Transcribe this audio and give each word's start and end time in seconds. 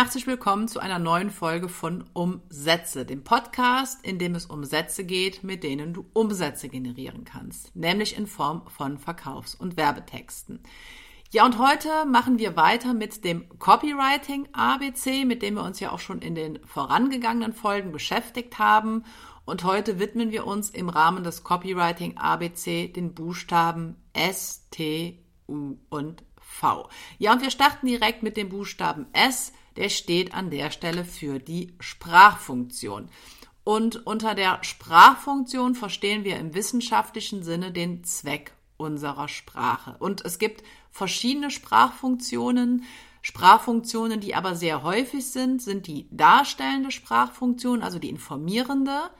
herzlich 0.00 0.26
willkommen 0.26 0.66
zu 0.66 0.80
einer 0.80 0.98
neuen 0.98 1.28
Folge 1.28 1.68
von 1.68 2.04
Umsätze, 2.14 3.04
dem 3.04 3.22
Podcast, 3.22 4.02
in 4.02 4.18
dem 4.18 4.34
es 4.34 4.46
um 4.46 4.64
Sätze 4.64 5.04
geht, 5.04 5.44
mit 5.44 5.62
denen 5.62 5.92
du 5.92 6.06
Umsätze 6.14 6.70
generieren 6.70 7.26
kannst, 7.26 7.76
nämlich 7.76 8.16
in 8.16 8.26
Form 8.26 8.66
von 8.68 8.96
Verkaufs- 8.96 9.54
und 9.54 9.76
Werbetexten. 9.76 10.62
Ja, 11.32 11.44
und 11.44 11.58
heute 11.58 12.06
machen 12.06 12.38
wir 12.38 12.56
weiter 12.56 12.94
mit 12.94 13.26
dem 13.26 13.46
Copywriting 13.58 14.48
ABC, 14.52 15.26
mit 15.26 15.42
dem 15.42 15.56
wir 15.56 15.64
uns 15.64 15.80
ja 15.80 15.92
auch 15.92 15.98
schon 15.98 16.22
in 16.22 16.34
den 16.34 16.60
vorangegangenen 16.64 17.52
Folgen 17.52 17.92
beschäftigt 17.92 18.58
haben. 18.58 19.04
Und 19.44 19.64
heute 19.64 19.98
widmen 19.98 20.30
wir 20.30 20.46
uns 20.46 20.70
im 20.70 20.88
Rahmen 20.88 21.24
des 21.24 21.44
Copywriting 21.44 22.16
ABC 22.16 22.88
den 22.88 23.12
Buchstaben 23.12 23.96
S, 24.14 24.66
T, 24.70 25.22
U 25.46 25.76
und 25.90 26.24
V. 26.40 26.88
Ja, 27.18 27.34
und 27.34 27.42
wir 27.42 27.50
starten 27.50 27.86
direkt 27.86 28.22
mit 28.22 28.38
dem 28.38 28.48
Buchstaben 28.48 29.06
S. 29.12 29.52
Der 29.76 29.88
steht 29.88 30.34
an 30.34 30.50
der 30.50 30.70
Stelle 30.70 31.04
für 31.04 31.38
die 31.38 31.74
Sprachfunktion. 31.80 33.08
Und 33.64 34.06
unter 34.06 34.34
der 34.34 34.58
Sprachfunktion 34.62 35.74
verstehen 35.74 36.24
wir 36.24 36.38
im 36.38 36.54
wissenschaftlichen 36.54 37.42
Sinne 37.42 37.72
den 37.72 38.04
Zweck 38.04 38.52
unserer 38.76 39.28
Sprache. 39.28 39.96
Und 39.98 40.24
es 40.24 40.38
gibt 40.38 40.64
verschiedene 40.90 41.50
Sprachfunktionen. 41.50 42.84
Sprachfunktionen, 43.22 44.20
die 44.20 44.34
aber 44.34 44.54
sehr 44.56 44.82
häufig 44.82 45.26
sind, 45.26 45.60
sind 45.60 45.86
die 45.86 46.08
darstellende 46.10 46.90
Sprachfunktion, 46.90 47.82
also 47.82 47.98
die 47.98 48.08
informierende, 48.08 49.10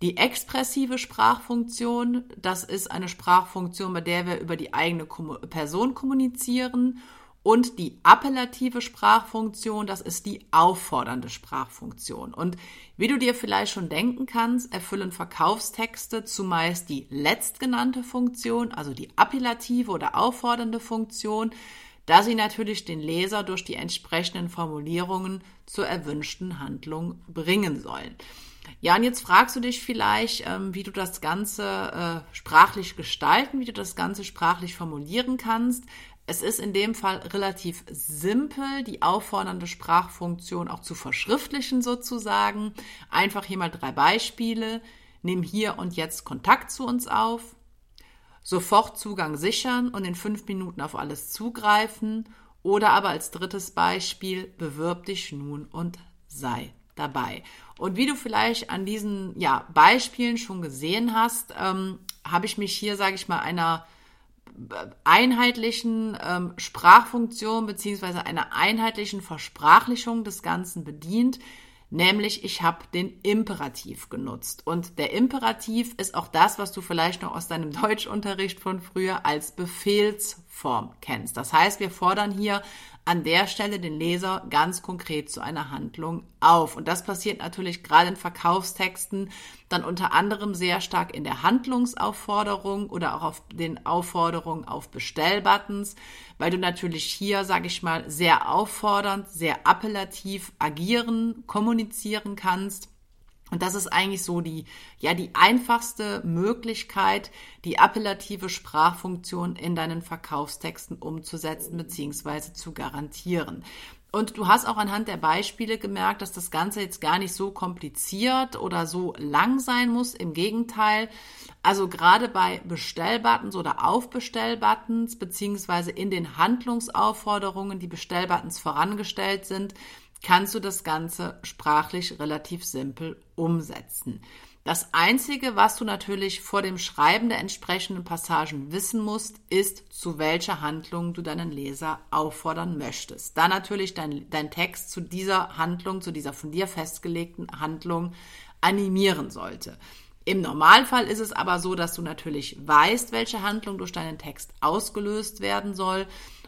die 0.00 0.16
expressive 0.16 0.98
Sprachfunktion, 0.98 2.24
das 2.40 2.64
ist 2.64 2.90
eine 2.90 3.08
Sprachfunktion, 3.08 3.92
bei 3.92 4.00
der 4.00 4.26
wir 4.26 4.40
über 4.40 4.56
die 4.56 4.74
eigene 4.74 5.06
Person 5.06 5.94
kommunizieren. 5.94 7.00
Und 7.42 7.78
die 7.78 7.98
appellative 8.04 8.80
Sprachfunktion, 8.80 9.86
das 9.86 10.00
ist 10.00 10.26
die 10.26 10.46
auffordernde 10.52 11.28
Sprachfunktion. 11.28 12.32
Und 12.32 12.56
wie 12.96 13.08
du 13.08 13.18
dir 13.18 13.34
vielleicht 13.34 13.72
schon 13.72 13.88
denken 13.88 14.26
kannst, 14.26 14.72
erfüllen 14.72 15.10
Verkaufstexte 15.10 16.24
zumeist 16.24 16.88
die 16.88 17.06
letztgenannte 17.10 18.04
Funktion, 18.04 18.70
also 18.70 18.94
die 18.94 19.08
appellative 19.16 19.90
oder 19.90 20.16
auffordernde 20.16 20.78
Funktion, 20.78 21.50
da 22.06 22.22
sie 22.22 22.34
natürlich 22.34 22.84
den 22.84 23.00
Leser 23.00 23.42
durch 23.42 23.64
die 23.64 23.74
entsprechenden 23.74 24.48
Formulierungen 24.48 25.42
zur 25.66 25.86
erwünschten 25.86 26.60
Handlung 26.60 27.20
bringen 27.26 27.80
sollen. 27.80 28.16
Ja, 28.80 28.96
und 28.96 29.02
jetzt 29.02 29.20
fragst 29.20 29.56
du 29.56 29.60
dich 29.60 29.82
vielleicht, 29.82 30.44
ähm, 30.46 30.74
wie 30.74 30.82
du 30.82 30.90
das 30.90 31.20
Ganze 31.20 32.22
äh, 32.32 32.34
sprachlich 32.34 32.96
gestalten, 32.96 33.60
wie 33.60 33.64
du 33.64 33.72
das 33.72 33.96
Ganze 33.96 34.24
sprachlich 34.24 34.74
formulieren 34.74 35.36
kannst. 35.36 35.84
Es 36.32 36.40
ist 36.40 36.60
in 36.60 36.72
dem 36.72 36.94
Fall 36.94 37.18
relativ 37.18 37.84
simpel, 37.90 38.84
die 38.84 39.02
auffordernde 39.02 39.66
Sprachfunktion 39.66 40.66
auch 40.66 40.80
zu 40.80 40.94
verschriftlichen 40.94 41.82
sozusagen. 41.82 42.72
Einfach 43.10 43.44
hier 43.44 43.58
mal 43.58 43.68
drei 43.68 43.92
Beispiele. 43.92 44.80
Nimm 45.20 45.42
hier 45.42 45.76
und 45.76 45.94
jetzt 45.94 46.24
Kontakt 46.24 46.70
zu 46.70 46.86
uns 46.86 47.06
auf. 47.06 47.54
Sofort 48.42 48.98
Zugang 48.98 49.36
sichern 49.36 49.90
und 49.90 50.06
in 50.06 50.14
fünf 50.14 50.46
Minuten 50.46 50.80
auf 50.80 50.96
alles 50.96 51.32
zugreifen. 51.32 52.26
Oder 52.62 52.92
aber 52.92 53.10
als 53.10 53.30
drittes 53.30 53.72
Beispiel, 53.72 54.46
bewirb 54.56 55.04
dich 55.04 55.32
nun 55.32 55.66
und 55.66 55.98
sei 56.28 56.72
dabei. 56.94 57.42
Und 57.76 57.98
wie 57.98 58.06
du 58.06 58.14
vielleicht 58.14 58.70
an 58.70 58.86
diesen 58.86 59.38
ja, 59.38 59.66
Beispielen 59.74 60.38
schon 60.38 60.62
gesehen 60.62 61.12
hast, 61.14 61.52
ähm, 61.60 61.98
habe 62.26 62.46
ich 62.46 62.56
mich 62.56 62.74
hier, 62.74 62.96
sage 62.96 63.16
ich 63.16 63.28
mal, 63.28 63.40
einer 63.40 63.84
einheitlichen 65.04 66.16
ähm, 66.22 66.54
Sprachfunktion 66.56 67.66
beziehungsweise 67.66 68.26
einer 68.26 68.54
einheitlichen 68.54 69.20
Versprachlichung 69.20 70.24
des 70.24 70.42
Ganzen 70.42 70.84
bedient, 70.84 71.38
nämlich 71.90 72.44
ich 72.44 72.62
habe 72.62 72.84
den 72.94 73.20
Imperativ 73.22 74.08
genutzt. 74.08 74.66
Und 74.66 74.98
der 74.98 75.12
Imperativ 75.12 75.94
ist 75.98 76.14
auch 76.14 76.28
das, 76.28 76.58
was 76.58 76.72
du 76.72 76.80
vielleicht 76.80 77.22
noch 77.22 77.34
aus 77.34 77.48
deinem 77.48 77.70
Deutschunterricht 77.82 78.60
von 78.60 78.80
früher 78.80 79.26
als 79.26 79.52
Befehlsform 79.52 80.94
kennst. 81.00 81.36
Das 81.36 81.52
heißt, 81.52 81.80
wir 81.80 81.90
fordern 81.90 82.30
hier 82.30 82.62
an 83.04 83.24
der 83.24 83.48
Stelle 83.48 83.80
den 83.80 83.98
Leser 83.98 84.46
ganz 84.48 84.80
konkret 84.80 85.28
zu 85.30 85.40
einer 85.40 85.70
Handlung 85.70 86.24
auf. 86.38 86.76
Und 86.76 86.86
das 86.86 87.04
passiert 87.04 87.40
natürlich 87.40 87.82
gerade 87.82 88.10
in 88.10 88.16
Verkaufstexten 88.16 89.30
dann 89.68 89.84
unter 89.84 90.12
anderem 90.12 90.54
sehr 90.54 90.80
stark 90.80 91.14
in 91.14 91.24
der 91.24 91.42
Handlungsaufforderung 91.42 92.90
oder 92.90 93.16
auch 93.16 93.22
auf 93.22 93.42
den 93.52 93.84
Aufforderungen 93.86 94.64
auf 94.66 94.88
Bestellbuttons, 94.90 95.96
weil 96.38 96.50
du 96.50 96.58
natürlich 96.58 97.04
hier, 97.04 97.44
sage 97.44 97.66
ich 97.66 97.82
mal, 97.82 98.08
sehr 98.08 98.48
auffordernd, 98.48 99.28
sehr 99.28 99.66
appellativ 99.66 100.52
agieren, 100.58 101.42
kommunizieren 101.46 102.36
kannst. 102.36 102.91
Und 103.52 103.60
das 103.60 103.74
ist 103.74 103.86
eigentlich 103.88 104.22
so 104.22 104.40
die, 104.40 104.64
ja, 104.98 105.12
die 105.12 105.30
einfachste 105.34 106.22
Möglichkeit, 106.24 107.30
die 107.66 107.76
appellative 107.76 108.48
Sprachfunktion 108.48 109.56
in 109.56 109.76
deinen 109.76 110.00
Verkaufstexten 110.00 110.96
umzusetzen 110.96 111.76
bzw. 111.76 112.54
zu 112.54 112.72
garantieren. 112.72 113.62
Und 114.10 114.38
du 114.38 114.46
hast 114.46 114.66
auch 114.66 114.78
anhand 114.78 115.06
der 115.06 115.18
Beispiele 115.18 115.76
gemerkt, 115.76 116.22
dass 116.22 116.32
das 116.32 116.50
Ganze 116.50 116.80
jetzt 116.80 117.02
gar 117.02 117.18
nicht 117.18 117.34
so 117.34 117.50
kompliziert 117.50 118.58
oder 118.58 118.86
so 118.86 119.12
lang 119.18 119.58
sein 119.58 119.90
muss. 119.90 120.14
Im 120.14 120.32
Gegenteil, 120.32 121.10
also 121.62 121.88
gerade 121.88 122.28
bei 122.28 122.62
Bestellbuttons 122.64 123.54
oder 123.54 123.86
Aufbestellbuttons 123.86 125.18
beziehungsweise 125.18 125.90
in 125.90 126.10
den 126.10 126.38
Handlungsaufforderungen, 126.38 127.78
die 127.80 127.86
Bestellbuttons 127.86 128.58
vorangestellt 128.58 129.44
sind, 129.44 129.74
kannst 130.22 130.54
du 130.54 130.60
das 130.60 130.84
Ganze 130.84 131.38
sprachlich 131.42 132.18
relativ 132.18 132.64
simpel 132.64 133.20
umsetzen. 133.34 134.20
Das 134.64 134.94
Einzige, 134.94 135.56
was 135.56 135.74
du 135.74 135.84
natürlich 135.84 136.40
vor 136.40 136.62
dem 136.62 136.78
Schreiben 136.78 137.28
der 137.28 137.40
entsprechenden 137.40 138.04
Passagen 138.04 138.70
wissen 138.70 139.00
musst, 139.00 139.40
ist, 139.50 139.92
zu 139.92 140.18
welcher 140.18 140.60
Handlung 140.60 141.14
du 141.14 141.22
deinen 141.22 141.50
Leser 141.50 141.98
auffordern 142.12 142.78
möchtest. 142.78 143.36
Da 143.36 143.48
natürlich 143.48 143.94
dein, 143.94 144.30
dein 144.30 144.52
Text 144.52 144.92
zu 144.92 145.00
dieser 145.00 145.56
Handlung, 145.56 146.00
zu 146.00 146.12
dieser 146.12 146.32
von 146.32 146.52
dir 146.52 146.68
festgelegten 146.68 147.48
Handlung 147.58 148.12
animieren 148.60 149.30
sollte. 149.30 149.76
Im 150.24 150.40
Normalfall 150.40 151.08
ist 151.08 151.18
es 151.18 151.32
aber 151.32 151.58
so, 151.58 151.74
dass 151.74 151.94
du 151.94 152.02
natürlich 152.02 152.56
weißt, 152.64 153.10
welche 153.10 153.42
Handlung 153.42 153.78
durch 153.78 153.90
deinen 153.90 154.18
Text 154.18 154.54
ausgelöst 154.60 155.40
werden 155.40 155.74
soll 155.74 156.06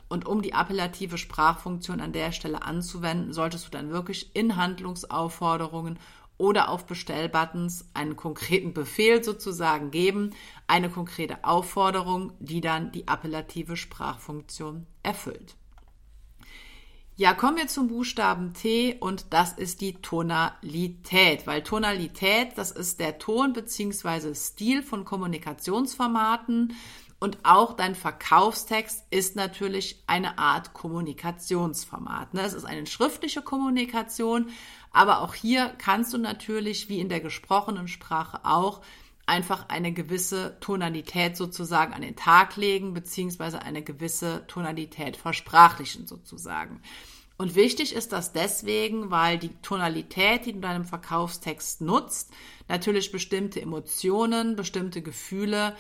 und 0.09 0.27
um 0.27 0.43
die 0.43 0.53
appellative 0.53 1.19
Sprachfunktion 1.19 2.01
an 2.01 2.13
der 2.13 2.33
Stelle 2.33 2.63
anzuwenden, 2.63 3.33
solltest 3.33 3.67
du 3.67 3.71
dann 3.71 3.91
wirklich 3.91 4.35
in 4.35 4.57
Handlungsaufforderungen 4.57 5.99
oder 6.37 6.69
auf 6.69 6.87
Bestellbuttons 6.87 7.87
einen 7.95 8.17
konkreten 8.17 8.75
Befehl 8.75 9.23
sozusagen 9.23 9.91
geben, 9.91 10.31
eine 10.67 10.91
konkrete 10.91 11.45
Aufforderung, 11.45 12.33
die 12.41 12.61
dann 12.61 12.93
die 12.93 13.07
appellative 13.09 13.77
Sprachfunktion 13.77 14.87
erfüllt. 15.03 15.57
Ja, 17.17 17.33
kommen 17.33 17.59
wir 17.59 17.69
zum 17.69 17.87
Buchstaben 17.87 18.55
T 18.55 18.97
und 18.99 19.27
das 19.31 19.53
ist 19.53 19.81
die 19.81 19.93
Tonalität, 19.93 21.47
weil 21.47 21.63
Tonalität, 21.63 22.49
das 22.57 22.73
ist 22.73 22.99
der 22.99 23.19
Ton 23.19 23.53
bzw. 23.53 24.35
Stil 24.35 24.83
von 24.83 25.05
Kommunikationsformaten. 25.05 26.75
Und 27.25 27.39
auch 27.43 27.73
dein 27.73 27.95
Verkaufstext 27.95 29.07
ist 29.09 29.35
natürlich 29.35 30.05
eine 30.07 30.37
Art 30.37 30.75
Kommunikationsformat. 30.75 32.35
Ne? 32.35 32.43
Es 32.43 32.53
ist 32.53 32.67
eine 32.67 32.87
schriftliche 32.87 33.41
Kommunikation, 33.41 34.51
aber 34.91 35.23
auch 35.23 35.33
hier 35.33 35.73
kannst 35.79 36.13
du 36.13 36.19
natürlich, 36.19 36.91
wie 36.91 37.01
in 37.01 37.09
der 37.09 37.21
gesprochenen 37.21 37.89
Sprache 37.89 38.45
auch, 38.45 38.83
einfach 39.25 39.71
eine 39.71 39.95
gewisse 39.95 40.59
Tonalität 40.61 41.39
sozusagen 41.39 41.95
an 41.95 42.03
den 42.03 42.15
Tag 42.15 42.57
legen, 42.57 42.93
beziehungsweise 42.93 43.63
eine 43.63 43.81
gewisse 43.81 44.47
Tonalität 44.47 45.17
versprachlichen 45.17 46.07
sozusagen. 46.07 46.83
Und 47.39 47.55
wichtig 47.55 47.95
ist 47.95 48.13
das 48.13 48.35
deswegen, 48.35 49.11
weil 49.11 49.39
die 49.39 49.55
Tonalität, 49.63 50.45
die 50.45 50.51
du 50.51 50.57
in 50.57 50.61
deinem 50.61 50.85
Verkaufstext 50.85 51.81
nutzt, 51.81 52.35
natürlich 52.69 53.13
bestimmte 53.13 53.63
Emotionen, 53.63 54.57
bestimmte 54.57 55.01
Gefühle 55.01 55.75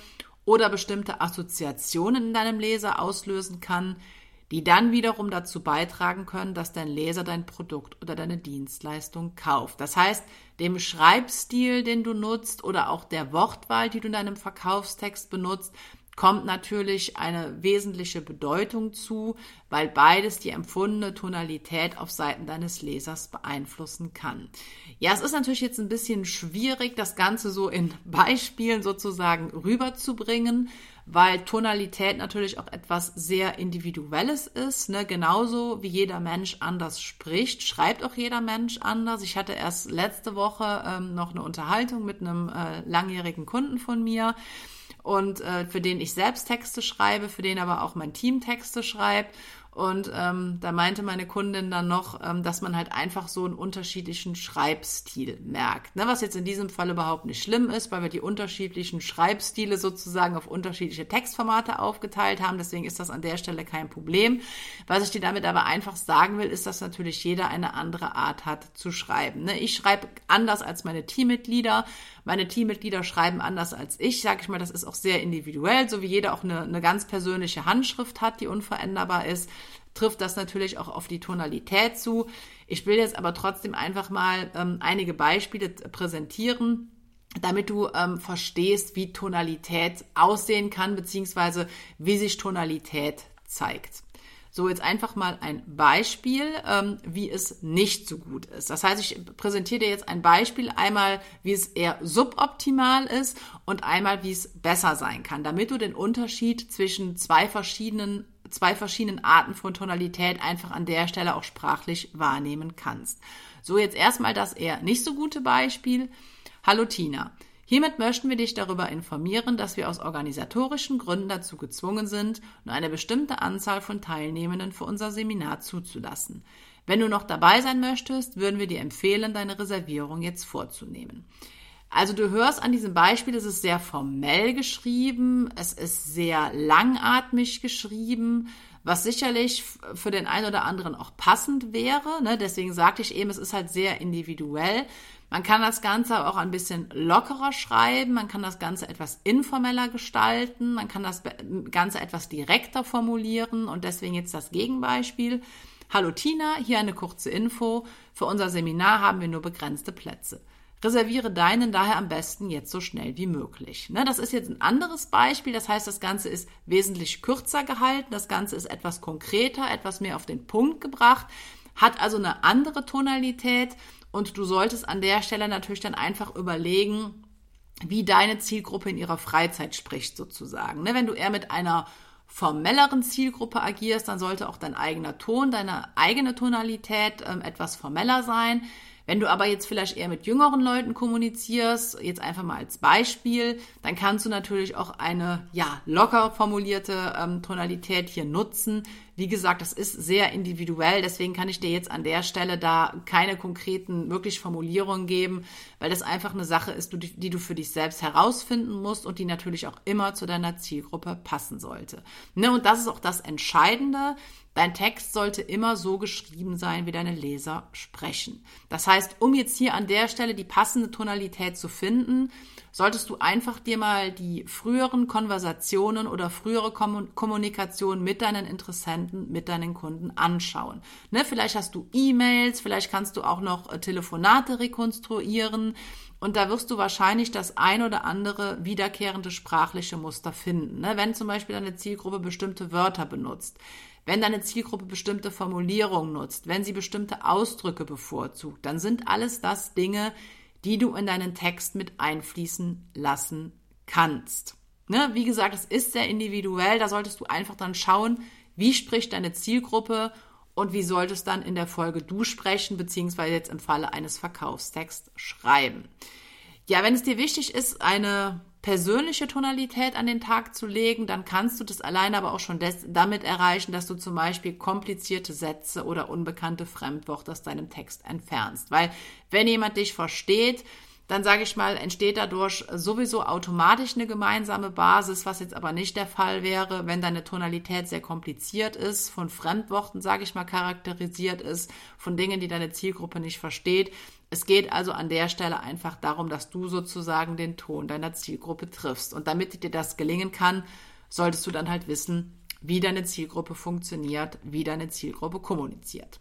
oder 0.44 0.68
bestimmte 0.68 1.20
Assoziationen 1.20 2.28
in 2.28 2.34
deinem 2.34 2.58
Leser 2.58 3.00
auslösen 3.00 3.60
kann, 3.60 3.96
die 4.50 4.62
dann 4.62 4.92
wiederum 4.92 5.30
dazu 5.30 5.62
beitragen 5.62 6.26
können, 6.26 6.54
dass 6.54 6.72
dein 6.72 6.88
Leser 6.88 7.24
dein 7.24 7.46
Produkt 7.46 8.00
oder 8.02 8.14
deine 8.14 8.36
Dienstleistung 8.36 9.34
kauft. 9.34 9.80
Das 9.80 9.96
heißt, 9.96 10.22
dem 10.60 10.78
Schreibstil, 10.78 11.82
den 11.82 12.04
du 12.04 12.12
nutzt 12.12 12.62
oder 12.62 12.90
auch 12.90 13.04
der 13.04 13.32
Wortwahl, 13.32 13.88
die 13.90 14.00
du 14.00 14.06
in 14.06 14.12
deinem 14.12 14.36
Verkaufstext 14.36 15.30
benutzt, 15.30 15.74
kommt 16.16 16.44
natürlich 16.44 17.16
eine 17.16 17.62
wesentliche 17.62 18.20
Bedeutung 18.20 18.92
zu, 18.92 19.36
weil 19.68 19.88
beides 19.88 20.38
die 20.38 20.50
empfundene 20.50 21.14
Tonalität 21.14 21.98
auf 21.98 22.10
Seiten 22.10 22.46
deines 22.46 22.82
Lesers 22.82 23.28
beeinflussen 23.28 24.12
kann. 24.14 24.48
Ja, 25.00 25.12
es 25.12 25.20
ist 25.20 25.32
natürlich 25.32 25.60
jetzt 25.60 25.80
ein 25.80 25.88
bisschen 25.88 26.24
schwierig, 26.24 26.94
das 26.96 27.16
Ganze 27.16 27.50
so 27.50 27.68
in 27.68 27.92
Beispielen 28.04 28.82
sozusagen 28.82 29.50
rüberzubringen, 29.50 30.68
weil 31.06 31.44
Tonalität 31.44 32.16
natürlich 32.16 32.58
auch 32.58 32.68
etwas 32.68 33.08
sehr 33.14 33.58
Individuelles 33.58 34.46
ist. 34.46 34.88
Ne? 34.88 35.04
Genauso 35.04 35.82
wie 35.82 35.88
jeder 35.88 36.20
Mensch 36.20 36.56
anders 36.60 37.02
spricht, 37.02 37.62
schreibt 37.62 38.04
auch 38.04 38.14
jeder 38.14 38.40
Mensch 38.40 38.78
anders. 38.78 39.22
Ich 39.22 39.36
hatte 39.36 39.52
erst 39.52 39.90
letzte 39.90 40.34
Woche 40.34 40.82
ähm, 40.86 41.14
noch 41.14 41.32
eine 41.32 41.42
Unterhaltung 41.42 42.04
mit 42.04 42.20
einem 42.20 42.48
äh, 42.48 42.80
langjährigen 42.88 43.44
Kunden 43.44 43.78
von 43.78 44.02
mir 44.02 44.34
und 45.04 45.42
äh, 45.42 45.66
für 45.66 45.82
den 45.82 46.00
ich 46.00 46.14
selbst 46.14 46.46
Texte 46.46 46.80
schreibe, 46.80 47.28
für 47.28 47.42
den 47.42 47.58
aber 47.58 47.82
auch 47.82 47.94
mein 47.94 48.14
Team 48.14 48.40
Texte 48.40 48.82
schreibt. 48.82 49.36
Und 49.70 50.08
ähm, 50.14 50.58
da 50.60 50.70
meinte 50.70 51.02
meine 51.02 51.26
Kundin 51.26 51.68
dann 51.68 51.88
noch, 51.88 52.20
ähm, 52.22 52.44
dass 52.44 52.62
man 52.62 52.76
halt 52.76 52.92
einfach 52.92 53.26
so 53.26 53.44
einen 53.44 53.54
unterschiedlichen 53.54 54.36
Schreibstil 54.36 55.40
merkt. 55.42 55.96
Ne? 55.96 56.04
Was 56.06 56.20
jetzt 56.20 56.36
in 56.36 56.44
diesem 56.44 56.70
Fall 56.70 56.90
überhaupt 56.90 57.24
nicht 57.24 57.42
schlimm 57.42 57.70
ist, 57.70 57.90
weil 57.90 58.02
wir 58.02 58.08
die 58.08 58.20
unterschiedlichen 58.20 59.00
Schreibstile 59.00 59.76
sozusagen 59.76 60.36
auf 60.36 60.46
unterschiedliche 60.46 61.08
Textformate 61.08 61.80
aufgeteilt 61.80 62.40
haben. 62.40 62.56
Deswegen 62.56 62.84
ist 62.84 63.00
das 63.00 63.10
an 63.10 63.20
der 63.20 63.36
Stelle 63.36 63.64
kein 63.64 63.90
Problem. 63.90 64.40
Was 64.86 65.02
ich 65.02 65.10
dir 65.10 65.20
damit 65.20 65.44
aber 65.44 65.64
einfach 65.64 65.96
sagen 65.96 66.38
will, 66.38 66.46
ist, 66.46 66.66
dass 66.66 66.80
natürlich 66.80 67.24
jeder 67.24 67.48
eine 67.48 67.74
andere 67.74 68.14
Art 68.14 68.46
hat 68.46 68.78
zu 68.78 68.92
schreiben. 68.92 69.42
Ne? 69.42 69.58
Ich 69.58 69.74
schreibe 69.74 70.06
anders 70.28 70.62
als 70.62 70.84
meine 70.84 71.04
Teammitglieder. 71.04 71.84
Meine 72.24 72.48
Teammitglieder 72.48 73.04
schreiben 73.04 73.40
anders 73.40 73.74
als 73.74 74.00
ich. 74.00 74.22
Sag 74.22 74.40
ich 74.40 74.48
mal, 74.48 74.58
das 74.58 74.70
ist 74.70 74.84
auch 74.84 74.94
sehr 74.94 75.22
individuell, 75.22 75.88
so 75.88 76.00
wie 76.00 76.06
jeder 76.06 76.32
auch 76.32 76.42
eine, 76.42 76.62
eine 76.62 76.80
ganz 76.80 77.06
persönliche 77.06 77.66
Handschrift 77.66 78.20
hat, 78.20 78.40
die 78.40 78.46
unveränderbar 78.46 79.26
ist 79.26 79.48
trifft 79.94 80.20
das 80.20 80.36
natürlich 80.36 80.76
auch 80.78 80.88
auf 80.88 81.08
die 81.08 81.20
Tonalität 81.20 81.98
zu. 81.98 82.26
Ich 82.66 82.84
will 82.84 82.96
jetzt 82.96 83.16
aber 83.16 83.32
trotzdem 83.32 83.74
einfach 83.74 84.10
mal 84.10 84.50
ähm, 84.54 84.78
einige 84.80 85.14
Beispiele 85.14 85.70
präsentieren, 85.70 86.90
damit 87.40 87.70
du 87.70 87.88
ähm, 87.94 88.18
verstehst, 88.18 88.96
wie 88.96 89.12
Tonalität 89.12 90.04
aussehen 90.14 90.70
kann, 90.70 90.96
beziehungsweise 90.96 91.68
wie 91.98 92.18
sich 92.18 92.36
Tonalität 92.36 93.24
zeigt. 93.46 94.03
So, 94.56 94.68
jetzt 94.68 94.82
einfach 94.82 95.16
mal 95.16 95.36
ein 95.40 95.64
Beispiel, 95.66 96.44
ähm, 96.64 96.98
wie 97.04 97.28
es 97.28 97.60
nicht 97.64 98.08
so 98.08 98.18
gut 98.18 98.46
ist. 98.46 98.70
Das 98.70 98.84
heißt, 98.84 99.00
ich 99.00 99.36
präsentiere 99.36 99.80
dir 99.80 99.88
jetzt 99.88 100.08
ein 100.08 100.22
Beispiel, 100.22 100.70
einmal, 100.76 101.20
wie 101.42 101.50
es 101.50 101.66
eher 101.66 101.98
suboptimal 102.02 103.06
ist 103.06 103.36
und 103.64 103.82
einmal, 103.82 104.22
wie 104.22 104.30
es 104.30 104.46
besser 104.46 104.94
sein 104.94 105.24
kann, 105.24 105.42
damit 105.42 105.72
du 105.72 105.76
den 105.76 105.92
Unterschied 105.92 106.70
zwischen 106.70 107.16
zwei 107.16 107.48
verschiedenen 107.48 108.26
zwei 108.48 108.76
verschiedenen 108.76 109.24
Arten 109.24 109.56
von 109.56 109.74
Tonalität 109.74 110.40
einfach 110.40 110.70
an 110.70 110.86
der 110.86 111.08
Stelle 111.08 111.34
auch 111.34 111.42
sprachlich 111.42 112.10
wahrnehmen 112.12 112.76
kannst. 112.76 113.18
So, 113.60 113.76
jetzt 113.76 113.96
erstmal 113.96 114.34
das 114.34 114.52
eher 114.52 114.80
nicht 114.82 115.02
so 115.02 115.16
gute 115.16 115.40
Beispiel. 115.40 116.08
Hallo 116.62 116.84
Tina. 116.84 117.32
Hiermit 117.66 117.98
möchten 117.98 118.28
wir 118.28 118.36
dich 118.36 118.54
darüber 118.54 118.88
informieren, 118.90 119.56
dass 119.56 119.76
wir 119.76 119.88
aus 119.88 119.98
organisatorischen 119.98 120.98
Gründen 120.98 121.28
dazu 121.28 121.56
gezwungen 121.56 122.06
sind, 122.06 122.42
nur 122.64 122.74
eine 122.74 122.90
bestimmte 122.90 123.40
Anzahl 123.40 123.80
von 123.80 124.02
Teilnehmenden 124.02 124.72
für 124.72 124.84
unser 124.84 125.10
Seminar 125.10 125.60
zuzulassen. 125.60 126.44
Wenn 126.86 127.00
du 127.00 127.08
noch 127.08 127.22
dabei 127.22 127.62
sein 127.62 127.80
möchtest, 127.80 128.36
würden 128.36 128.58
wir 128.58 128.66
dir 128.66 128.80
empfehlen, 128.80 129.32
deine 129.32 129.58
Reservierung 129.58 130.20
jetzt 130.20 130.44
vorzunehmen. 130.44 131.24
Also 131.88 132.12
du 132.12 132.30
hörst 132.30 132.62
an 132.62 132.72
diesem 132.72 132.92
Beispiel, 132.92 133.34
es 133.36 133.44
ist 133.44 133.62
sehr 133.62 133.78
formell 133.78 134.52
geschrieben, 134.52 135.48
es 135.54 135.72
ist 135.72 136.12
sehr 136.12 136.52
langatmig 136.52 137.62
geschrieben, 137.62 138.48
was 138.82 139.04
sicherlich 139.04 139.62
für 139.94 140.10
den 140.10 140.26
einen 140.26 140.46
oder 140.46 140.64
anderen 140.64 140.94
auch 140.94 141.16
passend 141.16 141.72
wäre. 141.72 142.22
Ne? 142.22 142.36
Deswegen 142.36 142.74
sagte 142.74 143.00
ich 143.00 143.14
eben, 143.14 143.30
es 143.30 143.38
ist 143.38 143.54
halt 143.54 143.70
sehr 143.70 144.00
individuell. 144.00 144.84
Man 145.34 145.42
kann 145.42 145.62
das 145.62 145.82
Ganze 145.82 146.28
auch 146.28 146.36
ein 146.36 146.52
bisschen 146.52 146.88
lockerer 146.92 147.50
schreiben, 147.50 148.12
man 148.12 148.28
kann 148.28 148.40
das 148.40 148.60
Ganze 148.60 148.88
etwas 148.88 149.18
informeller 149.24 149.88
gestalten, 149.88 150.74
man 150.74 150.86
kann 150.86 151.02
das 151.02 151.24
Ganze 151.72 152.00
etwas 152.00 152.28
direkter 152.28 152.84
formulieren 152.84 153.66
und 153.66 153.82
deswegen 153.82 154.14
jetzt 154.14 154.32
das 154.32 154.52
Gegenbeispiel. 154.52 155.42
Hallo 155.92 156.12
Tina, 156.12 156.54
hier 156.64 156.78
eine 156.78 156.94
kurze 156.94 157.30
Info. 157.30 157.84
Für 158.12 158.26
unser 158.26 158.48
Seminar 158.48 159.00
haben 159.00 159.20
wir 159.20 159.26
nur 159.26 159.42
begrenzte 159.42 159.90
Plätze. 159.90 160.40
Reserviere 160.84 161.32
deinen 161.32 161.72
daher 161.72 161.96
am 161.96 162.08
besten 162.08 162.48
jetzt 162.48 162.70
so 162.70 162.80
schnell 162.80 163.16
wie 163.16 163.26
möglich. 163.26 163.90
Ne, 163.90 164.04
das 164.04 164.20
ist 164.20 164.32
jetzt 164.32 164.50
ein 164.50 164.60
anderes 164.60 165.06
Beispiel. 165.06 165.52
Das 165.52 165.68
heißt, 165.68 165.88
das 165.88 165.98
Ganze 165.98 166.28
ist 166.28 166.48
wesentlich 166.66 167.22
kürzer 167.22 167.64
gehalten. 167.64 168.12
Das 168.12 168.28
Ganze 168.28 168.54
ist 168.54 168.66
etwas 168.66 169.00
konkreter, 169.00 169.68
etwas 169.68 170.00
mehr 170.00 170.14
auf 170.14 170.26
den 170.26 170.46
Punkt 170.46 170.80
gebracht, 170.80 171.26
hat 171.76 172.00
also 172.00 172.16
eine 172.16 172.44
andere 172.44 172.86
Tonalität 172.86 173.76
und 174.10 174.36
du 174.36 174.44
solltest 174.44 174.88
an 174.88 175.00
der 175.00 175.22
Stelle 175.22 175.48
natürlich 175.48 175.80
dann 175.80 175.94
einfach 175.94 176.34
überlegen, 176.36 177.24
wie 177.84 178.04
deine 178.04 178.38
Zielgruppe 178.38 178.90
in 178.90 178.98
ihrer 178.98 179.18
Freizeit 179.18 179.74
spricht 179.74 180.16
sozusagen. 180.16 180.82
Ne? 180.82 180.94
Wenn 180.94 181.06
du 181.06 181.14
eher 181.14 181.30
mit 181.30 181.50
einer 181.50 181.86
formelleren 182.26 183.02
Zielgruppe 183.02 183.62
agierst, 183.62 184.08
dann 184.08 184.18
sollte 184.18 184.48
auch 184.48 184.56
dein 184.56 184.74
eigener 184.74 185.18
Ton, 185.18 185.50
deine 185.50 185.96
eigene 185.96 186.34
Tonalität 186.34 187.24
ähm, 187.26 187.40
etwas 187.42 187.76
formeller 187.76 188.22
sein. 188.22 188.62
Wenn 189.06 189.20
du 189.20 189.28
aber 189.28 189.44
jetzt 189.44 189.66
vielleicht 189.66 189.98
eher 189.98 190.08
mit 190.08 190.26
jüngeren 190.26 190.62
Leuten 190.62 190.94
kommunizierst, 190.94 192.00
jetzt 192.00 192.22
einfach 192.22 192.42
mal 192.42 192.56
als 192.56 192.78
Beispiel, 192.78 193.60
dann 193.82 193.96
kannst 193.96 194.24
du 194.24 194.30
natürlich 194.30 194.76
auch 194.76 194.98
eine 194.98 195.46
ja 195.52 195.82
locker 195.84 196.30
formulierte 196.30 197.14
ähm, 197.18 197.42
Tonalität 197.42 198.08
hier 198.08 198.24
nutzen. 198.24 198.82
Wie 199.16 199.28
gesagt, 199.28 199.60
das 199.60 199.72
ist 199.72 199.92
sehr 199.92 200.32
individuell, 200.32 201.00
deswegen 201.00 201.34
kann 201.34 201.48
ich 201.48 201.60
dir 201.60 201.70
jetzt 201.70 201.90
an 201.90 202.02
der 202.02 202.22
Stelle 202.22 202.58
da 202.58 202.94
keine 203.04 203.36
konkreten 203.36 204.10
wirklich 204.10 204.40
Formulierungen 204.40 205.06
geben, 205.06 205.44
weil 205.78 205.90
das 205.90 206.02
einfach 206.02 206.34
eine 206.34 206.44
Sache 206.44 206.72
ist, 206.72 206.92
die 206.92 207.30
du 207.30 207.38
für 207.38 207.54
dich 207.54 207.70
selbst 207.70 208.02
herausfinden 208.02 208.82
musst 208.82 209.06
und 209.06 209.18
die 209.20 209.24
natürlich 209.24 209.68
auch 209.68 209.76
immer 209.84 210.14
zu 210.14 210.26
deiner 210.26 210.56
Zielgruppe 210.56 211.18
passen 211.22 211.60
sollte. 211.60 212.02
Ne, 212.34 212.50
und 212.50 212.66
das 212.66 212.80
ist 212.80 212.88
auch 212.88 212.98
das 212.98 213.20
Entscheidende. 213.20 214.16
Dein 214.54 214.74
Text 214.74 215.12
sollte 215.12 215.42
immer 215.42 215.76
so 215.76 215.98
geschrieben 215.98 216.56
sein, 216.56 216.86
wie 216.86 216.92
deine 216.92 217.14
Leser 217.14 217.68
sprechen. 217.72 218.44
Das 218.68 218.86
heißt, 218.86 219.16
um 219.18 219.34
jetzt 219.34 219.58
hier 219.58 219.74
an 219.74 219.86
der 219.86 220.08
Stelle 220.08 220.34
die 220.34 220.44
passende 220.44 220.90
Tonalität 220.90 221.56
zu 221.56 221.68
finden, 221.68 222.30
solltest 222.74 223.08
du 223.08 223.18
einfach 223.20 223.60
dir 223.60 223.78
mal 223.78 224.10
die 224.10 224.44
früheren 224.48 225.06
Konversationen 225.06 226.08
oder 226.08 226.28
frühere 226.28 226.72
Kommunikation 226.72 228.02
mit 228.02 228.20
deinen 228.20 228.46
Interessenten, 228.46 229.30
mit 229.30 229.48
deinen 229.48 229.74
Kunden 229.74 230.10
anschauen. 230.16 230.82
Ne, 231.12 231.24
vielleicht 231.24 231.54
hast 231.54 231.76
du 231.76 231.88
E-Mails, 231.92 232.60
vielleicht 232.60 232.90
kannst 232.90 233.16
du 233.16 233.22
auch 233.22 233.40
noch 233.40 233.72
äh, 233.72 233.78
Telefonate 233.78 234.58
rekonstruieren. 234.58 235.76
Und 236.18 236.34
da 236.34 236.48
wirst 236.48 236.68
du 236.68 236.76
wahrscheinlich 236.76 237.30
das 237.30 237.56
ein 237.56 237.80
oder 237.80 238.04
andere 238.04 238.64
wiederkehrende 238.64 239.30
sprachliche 239.30 239.96
Muster 239.96 240.32
finden. 240.32 240.80
Ne? 240.80 240.96
Wenn 240.96 241.14
zum 241.14 241.28
Beispiel 241.28 241.54
deine 241.54 241.76
Zielgruppe 241.76 242.18
bestimmte 242.18 242.72
Wörter 242.72 243.06
benutzt, 243.06 243.56
wenn 244.04 244.20
deine 244.20 244.40
Zielgruppe 244.40 244.86
bestimmte 244.86 245.30
Formulierungen 245.30 246.12
nutzt, 246.12 246.48
wenn 246.48 246.64
sie 246.64 246.72
bestimmte 246.72 247.24
Ausdrücke 247.24 247.84
bevorzugt, 247.84 248.66
dann 248.66 248.80
sind 248.80 249.06
alles 249.06 249.40
das 249.40 249.74
Dinge, 249.74 250.12
die 250.64 250.78
du 250.78 250.94
in 250.94 251.06
deinen 251.06 251.34
Text 251.34 251.74
mit 251.74 251.92
einfließen 251.98 252.90
lassen 252.94 253.52
kannst. 253.86 254.56
Ne? 254.88 255.10
Wie 255.12 255.24
gesagt, 255.24 255.54
es 255.54 255.64
ist 255.64 255.92
sehr 255.92 256.08
individuell, 256.08 256.78
da 256.78 256.88
solltest 256.88 257.20
du 257.20 257.24
einfach 257.24 257.54
dann 257.54 257.74
schauen, 257.74 258.20
wie 258.56 258.74
spricht 258.74 259.12
deine 259.12 259.32
Zielgruppe 259.32 260.12
und 260.54 260.72
wie 260.72 260.82
solltest 260.82 261.26
dann 261.26 261.42
in 261.42 261.54
der 261.54 261.66
Folge 261.66 262.02
du 262.02 262.24
sprechen, 262.24 262.76
beziehungsweise 262.76 263.32
jetzt 263.32 263.50
im 263.50 263.58
Falle 263.58 263.92
eines 263.92 264.18
Verkaufstexts 264.18 265.10
schreiben. 265.16 265.88
Ja, 266.66 266.82
wenn 266.82 266.94
es 266.94 267.02
dir 267.02 267.18
wichtig 267.18 267.54
ist, 267.54 267.82
eine 267.82 268.40
persönliche 268.64 269.28
Tonalität 269.28 269.94
an 269.94 270.06
den 270.06 270.22
Tag 270.22 270.54
zu 270.54 270.66
legen, 270.66 271.06
dann 271.06 271.26
kannst 271.26 271.60
du 271.60 271.64
das 271.64 271.82
alleine 271.82 272.16
aber 272.16 272.32
auch 272.32 272.40
schon 272.40 272.58
damit 272.88 273.22
erreichen, 273.22 273.72
dass 273.72 273.86
du 273.86 273.94
zum 273.94 274.14
Beispiel 274.14 274.54
komplizierte 274.54 275.34
Sätze 275.34 275.84
oder 275.84 276.08
unbekannte 276.08 276.64
Fremdworte 276.64 277.32
aus 277.32 277.42
deinem 277.42 277.68
Text 277.68 278.06
entfernst. 278.08 278.70
Weil 278.70 278.90
wenn 279.30 279.46
jemand 279.46 279.76
dich 279.76 279.92
versteht, 279.92 280.64
dann 281.08 281.22
sage 281.22 281.42
ich 281.42 281.56
mal, 281.56 281.76
entsteht 281.76 282.16
dadurch 282.16 282.64
sowieso 282.72 283.22
automatisch 283.22 283.96
eine 283.96 284.06
gemeinsame 284.06 284.70
Basis, 284.70 285.26
was 285.26 285.40
jetzt 285.40 285.54
aber 285.54 285.72
nicht 285.72 285.94
der 285.98 286.06
Fall 286.06 286.42
wäre, 286.42 286.86
wenn 286.86 287.02
deine 287.02 287.22
Tonalität 287.22 287.86
sehr 287.88 288.00
kompliziert 288.00 288.76
ist, 288.76 289.10
von 289.10 289.28
Fremdworten, 289.28 290.00
sage 290.00 290.22
ich 290.22 290.34
mal, 290.34 290.44
charakterisiert 290.44 291.42
ist, 291.42 291.70
von 291.98 292.16
Dingen, 292.16 292.40
die 292.40 292.48
deine 292.48 292.70
Zielgruppe 292.70 293.20
nicht 293.20 293.38
versteht. 293.38 293.92
Es 294.34 294.46
geht 294.46 294.72
also 294.72 294.90
an 294.90 295.08
der 295.08 295.28
Stelle 295.28 295.60
einfach 295.60 295.94
darum, 295.94 296.28
dass 296.28 296.50
du 296.50 296.66
sozusagen 296.66 297.36
den 297.36 297.56
Ton 297.56 297.86
deiner 297.86 298.14
Zielgruppe 298.14 298.68
triffst. 298.68 299.14
Und 299.14 299.28
damit 299.28 299.62
dir 299.62 299.70
das 299.70 299.96
gelingen 299.96 300.32
kann, 300.32 300.64
solltest 301.08 301.46
du 301.46 301.52
dann 301.52 301.70
halt 301.70 301.86
wissen, 301.86 302.36
wie 302.60 302.80
deine 302.80 303.04
Zielgruppe 303.04 303.54
funktioniert, 303.54 304.40
wie 304.42 304.64
deine 304.64 304.88
Zielgruppe 304.88 305.38
kommuniziert. 305.38 306.18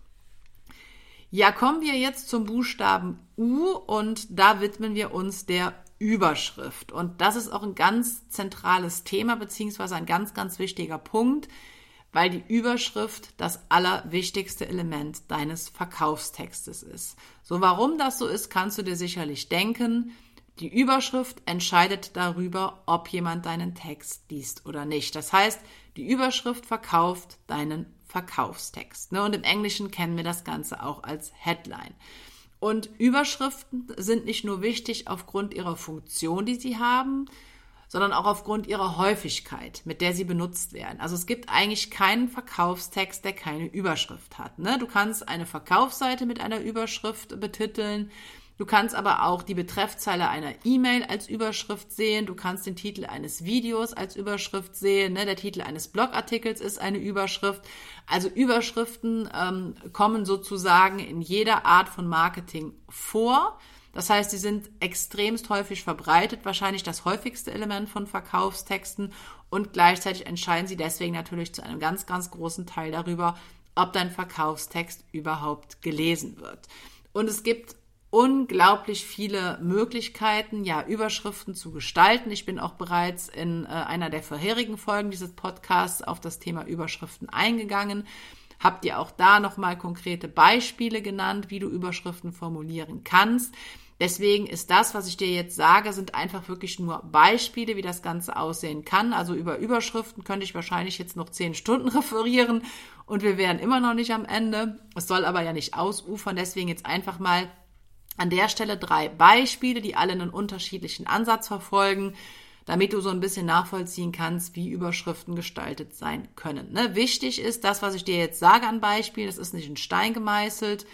Ja, 1.31 1.51
kommen 1.51 1.81
wir 1.81 1.97
jetzt 1.97 2.29
zum 2.29 2.45
Buchstaben 2.45 3.17
U 3.35 3.69
und 3.69 4.27
da 4.29 4.61
widmen 4.61 4.93
wir 4.93 5.11
uns 5.11 5.47
der 5.47 5.73
Überschrift. 5.97 6.91
Und 6.91 7.19
das 7.19 7.35
ist 7.35 7.51
auch 7.51 7.63
ein 7.63 7.73
ganz 7.73 8.29
zentrales 8.29 9.03
Thema, 9.03 9.37
beziehungsweise 9.37 9.95
ein 9.95 10.05
ganz, 10.05 10.35
ganz 10.35 10.59
wichtiger 10.59 10.99
Punkt, 10.99 11.47
weil 12.13 12.29
die 12.29 12.43
Überschrift 12.47 13.33
das 13.37 13.59
allerwichtigste 13.69 14.67
Element 14.67 15.29
deines 15.29 15.67
Verkaufstextes 15.69 16.83
ist. 16.83 17.17
So, 17.41 17.59
warum 17.59 17.97
das 17.97 18.19
so 18.19 18.27
ist, 18.27 18.49
kannst 18.49 18.77
du 18.77 18.83
dir 18.83 18.95
sicherlich 18.95 19.49
denken. 19.49 20.11
Die 20.59 20.67
Überschrift 20.67 21.41
entscheidet 21.45 22.15
darüber, 22.15 22.83
ob 22.85 23.07
jemand 23.09 23.47
deinen 23.47 23.73
Text 23.73 24.29
liest 24.29 24.65
oder 24.67 24.85
nicht. 24.85 25.15
Das 25.15 25.33
heißt, 25.33 25.59
die 25.97 26.07
Überschrift 26.07 26.67
verkauft 26.67 27.39
deinen 27.47 27.87
Verkaufstext. 28.05 29.11
Ne? 29.11 29.23
Und 29.23 29.35
im 29.35 29.43
Englischen 29.43 29.89
kennen 29.89 30.15
wir 30.15 30.23
das 30.23 30.43
Ganze 30.43 30.83
auch 30.83 31.03
als 31.03 31.31
Headline. 31.35 31.95
Und 32.59 32.89
Überschriften 32.99 33.87
sind 33.97 34.25
nicht 34.25 34.45
nur 34.45 34.61
wichtig 34.61 35.07
aufgrund 35.07 35.53
ihrer 35.53 35.75
Funktion, 35.75 36.45
die 36.45 36.55
sie 36.55 36.77
haben, 36.77 37.25
sondern 37.93 38.11
auch 38.11 38.25
aufgrund 38.25 38.65
ihrer 38.65 38.97
Häufigkeit, 38.97 39.83
mit 39.85 40.01
der 40.01 40.13
sie 40.13 40.23
benutzt 40.23 40.73
werden. 40.73 40.99
Also 40.99 41.13
es 41.13 41.27
gibt 41.27 41.49
eigentlich 41.49 41.91
keinen 41.91 42.27
Verkaufstext, 42.27 43.23
der 43.23 43.33
keine 43.33 43.67
Überschrift 43.67 44.39
hat. 44.39 44.57
Ne? 44.57 44.79
Du 44.79 44.87
kannst 44.87 45.29
eine 45.29 45.45
Verkaufsseite 45.45 46.25
mit 46.25 46.41
einer 46.41 46.59
Überschrift 46.59 47.39
betiteln. 47.39 48.09
Du 48.57 48.65
kannst 48.65 48.95
aber 48.95 49.27
auch 49.27 49.43
die 49.43 49.53
Betreffzeile 49.53 50.27
einer 50.27 50.55
E-Mail 50.63 51.03
als 51.03 51.29
Überschrift 51.29 51.91
sehen. 51.91 52.25
Du 52.25 52.33
kannst 52.33 52.65
den 52.65 52.75
Titel 52.75 53.05
eines 53.05 53.43
Videos 53.43 53.93
als 53.93 54.15
Überschrift 54.15 54.75
sehen. 54.75 55.13
Ne? 55.13 55.27
Der 55.27 55.35
Titel 55.35 55.61
eines 55.61 55.87
Blogartikels 55.87 56.61
ist 56.61 56.81
eine 56.81 56.97
Überschrift. 56.97 57.61
Also 58.07 58.27
Überschriften 58.27 59.29
ähm, 59.39 59.75
kommen 59.91 60.25
sozusagen 60.25 60.97
in 60.97 61.21
jeder 61.21 61.67
Art 61.67 61.89
von 61.89 62.07
Marketing 62.07 62.73
vor. 62.89 63.59
Das 63.93 64.09
heißt, 64.09 64.31
sie 64.31 64.37
sind 64.37 64.69
extremst 64.79 65.49
häufig 65.49 65.83
verbreitet, 65.83 66.41
wahrscheinlich 66.43 66.83
das 66.83 67.05
häufigste 67.05 67.51
Element 67.51 67.87
von 67.87 68.07
Verkaufstexten 68.07 69.13
und 69.49 69.71
gleichzeitig 69.71 70.25
entscheiden 70.25 70.67
sie 70.67 70.75
deswegen 70.75 71.13
natürlich 71.13 71.53
zu 71.53 71.63
einem 71.63 71.79
ganz, 71.79 72.07
ganz 72.07 72.31
großen 72.31 72.65
Teil 72.65 72.91
darüber, 72.91 73.37
ob 73.75 73.93
dein 73.93 74.09
Verkaufstext 74.09 75.05
überhaupt 75.11 75.81
gelesen 75.83 76.39
wird. 76.39 76.67
Und 77.13 77.29
es 77.29 77.43
gibt 77.43 77.75
unglaublich 78.09 79.05
viele 79.05 79.59
Möglichkeiten, 79.61 80.63
ja, 80.63 80.83
Überschriften 80.85 81.53
zu 81.53 81.71
gestalten. 81.71 82.31
Ich 82.31 82.45
bin 82.45 82.59
auch 82.59 82.73
bereits 82.73 83.27
in 83.27 83.65
äh, 83.65 83.69
einer 83.69 84.09
der 84.09 84.23
vorherigen 84.23 84.77
Folgen 84.77 85.11
dieses 85.11 85.31
Podcasts 85.31 86.01
auf 86.01 86.19
das 86.19 86.39
Thema 86.39 86.65
Überschriften 86.65 87.29
eingegangen. 87.29 88.07
Habt 88.59 88.85
ihr 88.85 88.99
auch 88.99 89.11
da 89.11 89.39
nochmal 89.39 89.77
konkrete 89.77 90.27
Beispiele 90.27 91.01
genannt, 91.01 91.49
wie 91.49 91.59
du 91.59 91.67
Überschriften 91.67 92.31
formulieren 92.31 93.03
kannst. 93.03 93.53
Deswegen 93.99 94.47
ist 94.47 94.69
das, 94.69 94.93
was 94.93 95.07
ich 95.07 95.17
dir 95.17 95.29
jetzt 95.29 95.55
sage, 95.55 95.93
sind 95.93 96.15
einfach 96.15 96.47
wirklich 96.47 96.79
nur 96.79 97.03
Beispiele, 97.03 97.75
wie 97.75 97.81
das 97.81 98.01
Ganze 98.01 98.35
aussehen 98.35 98.85
kann. 98.85 99.13
Also 99.13 99.33
über 99.33 99.57
Überschriften 99.57 100.23
könnte 100.23 100.43
ich 100.43 100.55
wahrscheinlich 100.55 100.97
jetzt 100.97 101.15
noch 101.15 101.29
zehn 101.29 101.53
Stunden 101.53 101.87
referieren 101.97 102.63
und 103.05 103.21
wir 103.21 103.37
wären 103.37 103.59
immer 103.59 103.79
noch 103.79 103.93
nicht 103.93 104.11
am 104.11 104.25
Ende. 104.25 104.79
Es 104.95 105.07
soll 105.07 105.25
aber 105.25 105.41
ja 105.41 105.53
nicht 105.53 105.75
ausufern. 105.75 106.35
Deswegen 106.35 106.69
jetzt 106.69 106.85
einfach 106.85 107.19
mal 107.19 107.49
an 108.17 108.29
der 108.29 108.49
Stelle 108.49 108.77
drei 108.77 109.09
Beispiele, 109.09 109.81
die 109.81 109.95
alle 109.95 110.13
einen 110.13 110.29
unterschiedlichen 110.29 111.07
Ansatz 111.07 111.47
verfolgen, 111.47 112.13
damit 112.65 112.93
du 112.93 113.01
so 113.01 113.09
ein 113.09 113.19
bisschen 113.19 113.45
nachvollziehen 113.45 114.11
kannst, 114.11 114.55
wie 114.55 114.69
Überschriften 114.69 115.35
gestaltet 115.35 115.95
sein 115.95 116.29
können. 116.35 116.71
Ne? 116.71 116.95
Wichtig 116.95 117.41
ist, 117.41 117.63
das, 117.63 117.81
was 117.81 117.95
ich 117.95 118.05
dir 118.05 118.17
jetzt 118.17 118.39
sage 118.39 118.67
an 118.67 118.79
Beispielen, 118.79 119.27
das 119.27 119.37
ist 119.37 119.53
nicht 119.53 119.67
in 119.67 119.75
Stein 119.75 120.13
gemeißelt, 120.13 120.85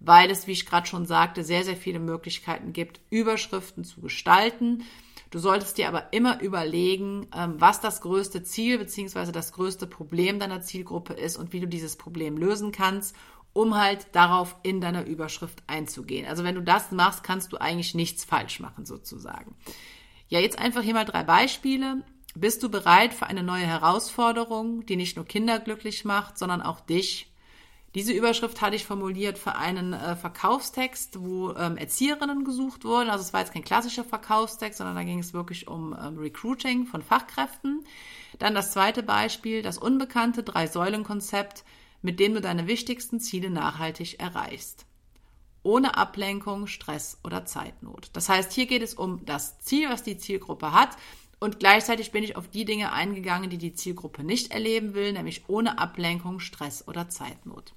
weil 0.00 0.30
es, 0.30 0.46
wie 0.46 0.52
ich 0.52 0.66
gerade 0.66 0.86
schon 0.86 1.06
sagte, 1.06 1.44
sehr, 1.44 1.64
sehr 1.64 1.76
viele 1.76 1.98
Möglichkeiten 1.98 2.72
gibt, 2.72 3.00
Überschriften 3.10 3.84
zu 3.84 4.00
gestalten. 4.00 4.84
Du 5.30 5.38
solltest 5.38 5.76
dir 5.76 5.88
aber 5.88 6.12
immer 6.12 6.40
überlegen, 6.40 7.26
ähm, 7.36 7.54
was 7.58 7.80
das 7.80 8.00
größte 8.00 8.42
Ziel 8.42 8.78
bzw. 8.78 9.30
das 9.32 9.52
größte 9.52 9.86
Problem 9.86 10.38
deiner 10.38 10.62
Zielgruppe 10.62 11.12
ist 11.12 11.36
und 11.36 11.52
wie 11.52 11.60
du 11.60 11.66
dieses 11.66 11.96
Problem 11.96 12.38
lösen 12.38 12.72
kannst 12.72 13.14
um 13.58 13.76
halt 13.76 14.06
darauf 14.12 14.56
in 14.62 14.80
deiner 14.80 15.04
Überschrift 15.04 15.62
einzugehen. 15.66 16.26
Also 16.26 16.44
wenn 16.44 16.54
du 16.54 16.62
das 16.62 16.92
machst, 16.92 17.24
kannst 17.24 17.52
du 17.52 17.56
eigentlich 17.56 17.94
nichts 17.94 18.24
falsch 18.24 18.60
machen 18.60 18.86
sozusagen. 18.86 19.56
Ja, 20.28 20.38
jetzt 20.38 20.58
einfach 20.58 20.82
hier 20.82 20.94
mal 20.94 21.04
drei 21.04 21.24
Beispiele. 21.24 22.04
Bist 22.36 22.62
du 22.62 22.68
bereit 22.68 23.14
für 23.14 23.26
eine 23.26 23.42
neue 23.42 23.66
Herausforderung, 23.66 24.86
die 24.86 24.94
nicht 24.96 25.16
nur 25.16 25.24
Kinder 25.24 25.58
glücklich 25.58 26.04
macht, 26.04 26.38
sondern 26.38 26.62
auch 26.62 26.80
dich? 26.80 27.32
Diese 27.94 28.12
Überschrift 28.12 28.60
hatte 28.60 28.76
ich 28.76 28.84
formuliert 28.84 29.38
für 29.38 29.54
einen 29.54 29.92
äh, 29.92 30.14
Verkaufstext, 30.14 31.20
wo 31.20 31.54
ähm, 31.54 31.76
Erzieherinnen 31.76 32.44
gesucht 32.44 32.84
wurden. 32.84 33.08
Also 33.08 33.22
es 33.22 33.32
war 33.32 33.40
jetzt 33.40 33.52
kein 33.52 33.64
klassischer 33.64 34.04
Verkaufstext, 34.04 34.78
sondern 34.78 34.96
da 34.96 35.04
ging 35.04 35.18
es 35.18 35.32
wirklich 35.32 35.68
um 35.68 35.92
ähm, 35.92 36.18
Recruiting 36.18 36.86
von 36.86 37.02
Fachkräften. 37.02 37.84
Dann 38.38 38.54
das 38.54 38.72
zweite 38.72 39.02
Beispiel, 39.02 39.62
das 39.62 39.78
unbekannte 39.78 40.42
Drei-Säulen-Konzept 40.42 41.64
mit 42.02 42.20
dem 42.20 42.34
du 42.34 42.40
deine 42.40 42.66
wichtigsten 42.66 43.20
Ziele 43.20 43.50
nachhaltig 43.50 44.20
erreichst. 44.20 44.86
Ohne 45.62 45.96
Ablenkung, 45.96 46.66
Stress 46.66 47.18
oder 47.24 47.44
Zeitnot. 47.44 48.10
Das 48.12 48.28
heißt, 48.28 48.52
hier 48.52 48.66
geht 48.66 48.82
es 48.82 48.94
um 48.94 49.24
das 49.24 49.58
Ziel, 49.60 49.90
was 49.90 50.02
die 50.02 50.16
Zielgruppe 50.16 50.72
hat. 50.72 50.90
Und 51.40 51.60
gleichzeitig 51.60 52.10
bin 52.10 52.24
ich 52.24 52.36
auf 52.36 52.48
die 52.48 52.64
Dinge 52.64 52.92
eingegangen, 52.92 53.48
die 53.50 53.58
die 53.58 53.74
Zielgruppe 53.74 54.24
nicht 54.24 54.50
erleben 54.50 54.94
will, 54.94 55.12
nämlich 55.12 55.48
ohne 55.48 55.78
Ablenkung, 55.78 56.40
Stress 56.40 56.86
oder 56.88 57.08
Zeitnot. 57.08 57.74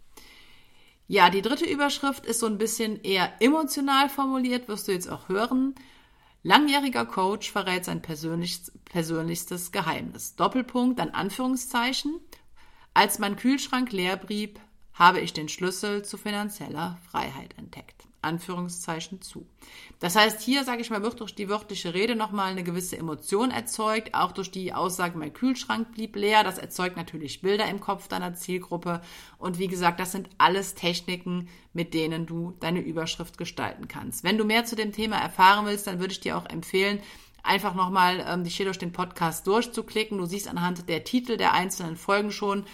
Ja, 1.08 1.30
die 1.30 1.42
dritte 1.42 1.66
Überschrift 1.66 2.26
ist 2.26 2.40
so 2.40 2.48
ein 2.48 2.58
bisschen 2.58 3.02
eher 3.04 3.34
emotional 3.42 4.10
formuliert, 4.10 4.68
wirst 4.68 4.88
du 4.88 4.94
jetzt 4.94 5.10
auch 5.10 5.30
hören. 5.30 5.76
Langjähriger 6.42 7.06
Coach 7.06 7.52
verrät 7.52 7.86
sein 7.86 8.02
persönlichstes 8.02 9.72
Geheimnis. 9.72 10.36
Doppelpunkt, 10.36 10.98
dann 11.00 11.10
Anführungszeichen. 11.10 12.20
Als 12.94 13.20
mein 13.20 13.36
Kühlschrank 13.36 13.92
leer 13.92 14.18
blieb, 14.18 14.60
habe 14.94 15.20
ich 15.20 15.34
den 15.34 15.50
Schlüssel 15.50 16.04
zu 16.04 16.18
finanzieller 16.18 16.98
Freiheit 17.10 17.58
entdeckt. 17.58 18.08
Anführungszeichen 18.22 19.22
zu. 19.22 19.48
Das 20.00 20.16
heißt, 20.16 20.42
hier, 20.42 20.64
sage 20.64 20.82
ich 20.82 20.90
mal, 20.90 21.02
wird 21.02 21.20
durch 21.20 21.36
die 21.36 21.50
wörtliche 21.50 21.94
Rede 21.94 22.16
nochmal 22.16 22.52
eine 22.52 22.64
gewisse 22.64 22.98
Emotion 22.98 23.52
erzeugt, 23.52 24.14
auch 24.14 24.32
durch 24.32 24.52
die 24.52 24.74
Aussage, 24.74 25.18
mein 25.18 25.34
Kühlschrank 25.34 25.92
blieb 25.94 26.16
leer. 26.16 26.44
Das 26.44 26.58
erzeugt 26.58 26.98
natürlich 26.98 27.42
Bilder 27.42 27.68
im 27.68 27.80
Kopf 27.80 28.08
deiner 28.08 28.34
Zielgruppe. 28.34 29.02
Und 29.38 29.60
wie 29.60 29.68
gesagt, 29.68 30.00
das 30.00 30.12
sind 30.12 30.30
alles 30.38 30.76
Techniken, 30.76 31.50
mit 31.74 31.94
denen 31.94 32.26
du 32.26 32.54
deine 32.60 32.82
Überschrift 32.82 33.38
gestalten 33.38 33.88
kannst. 33.88 34.24
Wenn 34.24 34.38
du 34.38 34.46
mehr 34.46 34.66
zu 34.66 34.76
dem 34.76 34.92
Thema 34.92 35.18
erfahren 35.18 35.66
willst, 35.66 35.88
dann 35.88 36.00
würde 36.00 36.14
ich 36.14 36.20
dir 36.20 36.38
auch 36.38 36.46
empfehlen, 36.46 37.00
einfach 37.44 37.76
nochmal 37.76 38.24
ähm, 38.28 38.44
dich 38.44 38.56
hier 38.56 38.66
durch 38.66 38.78
den 38.78 38.92
Podcast 38.92 39.48
durchzuklicken. 39.48 40.18
Du 40.18 40.26
siehst 40.26 40.48
anhand 40.48 40.88
der 40.90 41.04
Titel 41.04 41.38
der 41.38 41.54
einzelnen 41.54 41.96
Folgen 41.96 42.32
schon, 42.32 42.66